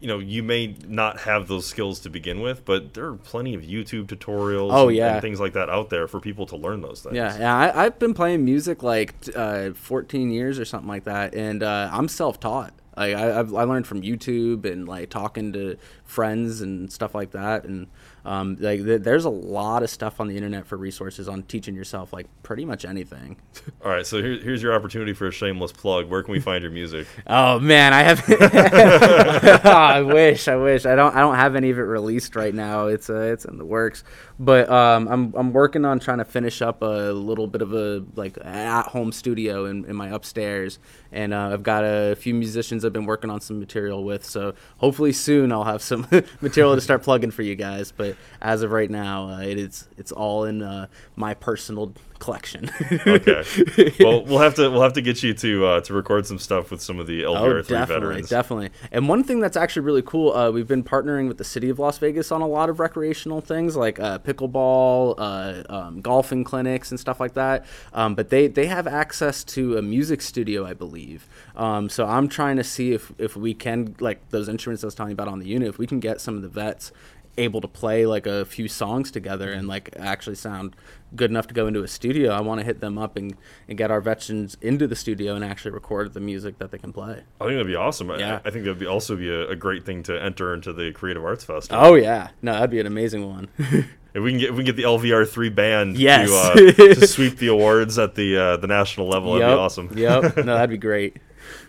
you 0.00 0.08
know, 0.08 0.18
you 0.18 0.42
may 0.42 0.76
not 0.86 1.20
have 1.20 1.48
those 1.48 1.66
skills 1.66 2.00
to 2.00 2.10
begin 2.10 2.40
with, 2.40 2.64
but 2.64 2.94
there 2.94 3.06
are 3.06 3.16
plenty 3.16 3.54
of 3.54 3.62
YouTube 3.62 4.06
tutorials. 4.06 4.70
Oh, 4.72 4.88
yeah. 4.88 5.14
and 5.14 5.22
things 5.22 5.40
like 5.40 5.54
that 5.54 5.70
out 5.70 5.90
there 5.90 6.06
for 6.06 6.20
people 6.20 6.46
to 6.46 6.56
learn 6.56 6.82
those 6.82 7.00
things. 7.00 7.16
yeah, 7.16 7.38
yeah 7.38 7.56
I, 7.56 7.84
I've 7.84 7.98
been 7.98 8.14
playing 8.14 8.44
music 8.44 8.82
like 8.82 9.14
uh, 9.34 9.70
14 9.72 10.30
years 10.30 10.58
or 10.58 10.64
something 10.64 10.88
like 10.88 11.04
that, 11.04 11.34
and 11.34 11.62
uh, 11.62 11.88
I'm 11.92 12.08
self-taught. 12.08 12.72
Like 12.96 13.14
I, 13.14 13.38
I've 13.38 13.54
I 13.54 13.64
learned 13.64 13.86
from 13.86 14.00
YouTube 14.02 14.64
and 14.64 14.88
like 14.88 15.10
talking 15.10 15.52
to 15.52 15.76
friends 16.04 16.62
and 16.62 16.90
stuff 16.90 17.14
like 17.14 17.32
that. 17.32 17.64
And 17.64 17.88
um, 18.26 18.56
like 18.58 18.84
th- 18.84 19.02
there's 19.02 19.24
a 19.24 19.30
lot 19.30 19.84
of 19.84 19.88
stuff 19.88 20.20
on 20.20 20.26
the 20.26 20.34
internet 20.34 20.66
for 20.66 20.76
resources 20.76 21.28
on 21.28 21.44
teaching 21.44 21.76
yourself 21.76 22.12
like 22.12 22.26
pretty 22.42 22.64
much 22.64 22.84
anything. 22.84 23.36
All 23.84 23.92
right, 23.92 24.04
so 24.04 24.20
here, 24.20 24.40
here's 24.40 24.60
your 24.60 24.74
opportunity 24.74 25.12
for 25.12 25.28
a 25.28 25.30
shameless 25.30 25.70
plug. 25.70 26.10
Where 26.10 26.24
can 26.24 26.32
we 26.32 26.40
find 26.40 26.62
your 26.62 26.72
music? 26.72 27.06
Oh 27.28 27.58
man, 27.58 27.92
I 27.92 28.02
have. 28.02 28.24
oh, 29.64 29.68
I 29.68 30.00
wish, 30.00 30.48
I 30.48 30.56
wish. 30.56 30.86
I 30.86 30.94
don't. 30.94 31.14
I 31.14 31.20
don't 31.20 31.34
have 31.34 31.56
any 31.56 31.70
of 31.70 31.78
it 31.78 31.82
released 31.82 32.36
right 32.36 32.54
now. 32.54 32.86
It's 32.86 33.10
uh, 33.10 33.20
it's 33.32 33.44
in 33.44 33.58
the 33.58 33.64
works. 33.64 34.04
But 34.38 34.70
um, 34.70 35.08
I'm 35.08 35.34
I'm 35.34 35.52
working 35.52 35.84
on 35.84 35.98
trying 35.98 36.18
to 36.18 36.24
finish 36.24 36.62
up 36.62 36.82
a 36.82 37.12
little 37.12 37.46
bit 37.46 37.62
of 37.62 37.72
a 37.72 38.04
like 38.14 38.38
at 38.44 38.86
home 38.88 39.12
studio 39.12 39.64
in, 39.66 39.84
in 39.86 39.96
my 39.96 40.08
upstairs, 40.08 40.78
and 41.12 41.32
uh, 41.32 41.50
I've 41.52 41.62
got 41.62 41.84
a 41.84 42.14
few 42.16 42.34
musicians 42.34 42.84
I've 42.84 42.92
been 42.92 43.06
working 43.06 43.30
on 43.30 43.40
some 43.40 43.58
material 43.58 44.04
with. 44.04 44.24
So 44.24 44.54
hopefully 44.78 45.12
soon 45.12 45.52
I'll 45.52 45.64
have 45.64 45.82
some 45.82 46.06
material 46.40 46.74
to 46.74 46.80
start 46.80 47.02
plugging 47.02 47.30
for 47.30 47.42
you 47.42 47.54
guys. 47.54 47.92
But 47.92 48.16
as 48.40 48.62
of 48.62 48.70
right 48.70 48.90
now, 48.90 49.30
uh, 49.30 49.40
it 49.40 49.58
is 49.58 49.88
it's 49.96 50.12
all 50.12 50.44
in 50.44 50.62
uh, 50.62 50.86
my 51.16 51.34
personal 51.34 51.92
collection. 52.18 52.70
okay. 53.06 53.44
Well, 54.00 54.24
we'll 54.24 54.38
have 54.38 54.54
to 54.56 54.70
we'll 54.70 54.82
have 54.82 54.92
to 54.94 55.02
get 55.02 55.22
you 55.22 55.32
to 55.34 55.66
uh, 55.66 55.80
to 55.82 55.94
record 55.94 56.26
some 56.26 56.38
stuff 56.38 56.70
with 56.70 56.82
some 56.82 56.98
of 56.98 57.06
the 57.06 57.22
LVR 57.22 57.58
oh, 57.58 57.62
three 57.62 57.84
veterans. 57.84 58.28
Definitely. 58.28 58.70
And 58.92 59.08
one 59.08 59.24
thing 59.24 59.40
that's 59.40 59.56
actually 59.56 59.82
really 59.82 60.02
cool, 60.02 60.32
uh, 60.32 60.50
we've 60.50 60.68
been 60.68 60.84
partnering 60.84 61.28
with 61.28 61.38
the 61.38 61.44
city 61.44 61.68
of 61.68 61.78
Las 61.78 61.98
Vegas 61.98 62.30
on 62.30 62.42
a 62.42 62.46
lot 62.46 62.68
of 62.68 62.78
recreational 62.78 63.40
things 63.40 63.76
like 63.76 63.98
uh, 63.98 64.18
pickleball, 64.18 65.14
uh, 65.18 65.62
um, 65.72 66.00
golfing 66.00 66.44
clinics, 66.44 66.90
and 66.90 67.00
stuff 67.00 67.20
like 67.20 67.34
that. 67.34 67.64
Um, 67.92 68.14
but 68.14 68.30
they 68.30 68.46
they 68.46 68.66
have 68.66 68.86
access 68.86 69.44
to 69.44 69.76
a 69.76 69.82
music 69.82 70.22
studio, 70.22 70.66
I 70.66 70.74
believe. 70.74 71.28
Um, 71.56 71.88
so 71.88 72.06
I'm 72.06 72.28
trying 72.28 72.56
to 72.56 72.64
see 72.64 72.92
if 72.92 73.12
if 73.18 73.36
we 73.36 73.54
can 73.54 73.94
like 74.00 74.28
those 74.30 74.48
instruments 74.48 74.84
I 74.84 74.88
was 74.88 74.94
talking 74.94 75.12
about 75.12 75.28
on 75.28 75.38
the 75.38 75.46
unit, 75.46 75.68
if 75.68 75.78
we 75.78 75.86
can 75.86 76.00
get 76.00 76.20
some 76.20 76.36
of 76.36 76.42
the 76.42 76.48
vets 76.48 76.92
able 77.38 77.60
to 77.60 77.68
play 77.68 78.06
like 78.06 78.26
a 78.26 78.44
few 78.44 78.68
songs 78.68 79.10
together 79.10 79.52
and 79.52 79.68
like 79.68 79.90
actually 79.98 80.36
sound 80.36 80.74
good 81.14 81.30
enough 81.30 81.46
to 81.48 81.54
go 81.54 81.66
into 81.66 81.82
a 81.82 81.88
studio, 81.88 82.32
I 82.32 82.40
want 82.40 82.60
to 82.60 82.64
hit 82.64 82.80
them 82.80 82.98
up 82.98 83.16
and, 83.16 83.36
and 83.68 83.78
get 83.78 83.90
our 83.90 84.00
veterans 84.00 84.56
into 84.60 84.86
the 84.86 84.96
studio 84.96 85.34
and 85.34 85.44
actually 85.44 85.70
record 85.70 86.14
the 86.14 86.20
music 86.20 86.58
that 86.58 86.70
they 86.70 86.78
can 86.78 86.92
play. 86.92 87.22
I 87.40 87.44
think 87.44 87.56
that'd 87.56 87.66
be 87.66 87.76
awesome. 87.76 88.10
Yeah. 88.10 88.40
I, 88.44 88.48
I 88.48 88.50
think 88.50 88.64
that'd 88.64 88.78
be 88.78 88.86
also 88.86 89.16
be 89.16 89.30
a, 89.30 89.50
a, 89.50 89.56
great 89.56 89.84
thing 89.84 90.02
to 90.04 90.22
enter 90.22 90.52
into 90.54 90.72
the 90.72 90.92
Creative 90.92 91.24
Arts 91.24 91.44
Festival. 91.44 91.84
Oh 91.84 91.94
yeah, 91.94 92.30
no, 92.42 92.52
that'd 92.52 92.70
be 92.70 92.80
an 92.80 92.86
amazing 92.86 93.26
one. 93.28 93.48
if 93.58 94.22
we 94.22 94.32
can 94.32 94.40
get 94.40 94.50
if 94.50 94.56
we 94.56 94.64
can 94.64 94.66
get 94.66 94.76
the 94.76 94.82
LVR 94.82 95.28
three 95.28 95.48
band 95.48 95.96
yes. 95.96 96.28
to, 96.28 96.68
uh, 96.68 96.94
to 96.94 97.06
sweep 97.06 97.38
the 97.38 97.48
awards 97.48 97.98
at 97.98 98.14
the 98.14 98.36
uh, 98.36 98.56
the 98.56 98.66
national 98.66 99.08
level, 99.08 99.38
yep. 99.38 99.40
that'd 99.40 99.56
be 99.56 99.60
awesome. 99.60 99.98
yep, 99.98 100.36
no, 100.36 100.42
that'd 100.56 100.70
be 100.70 100.78
great. 100.78 101.18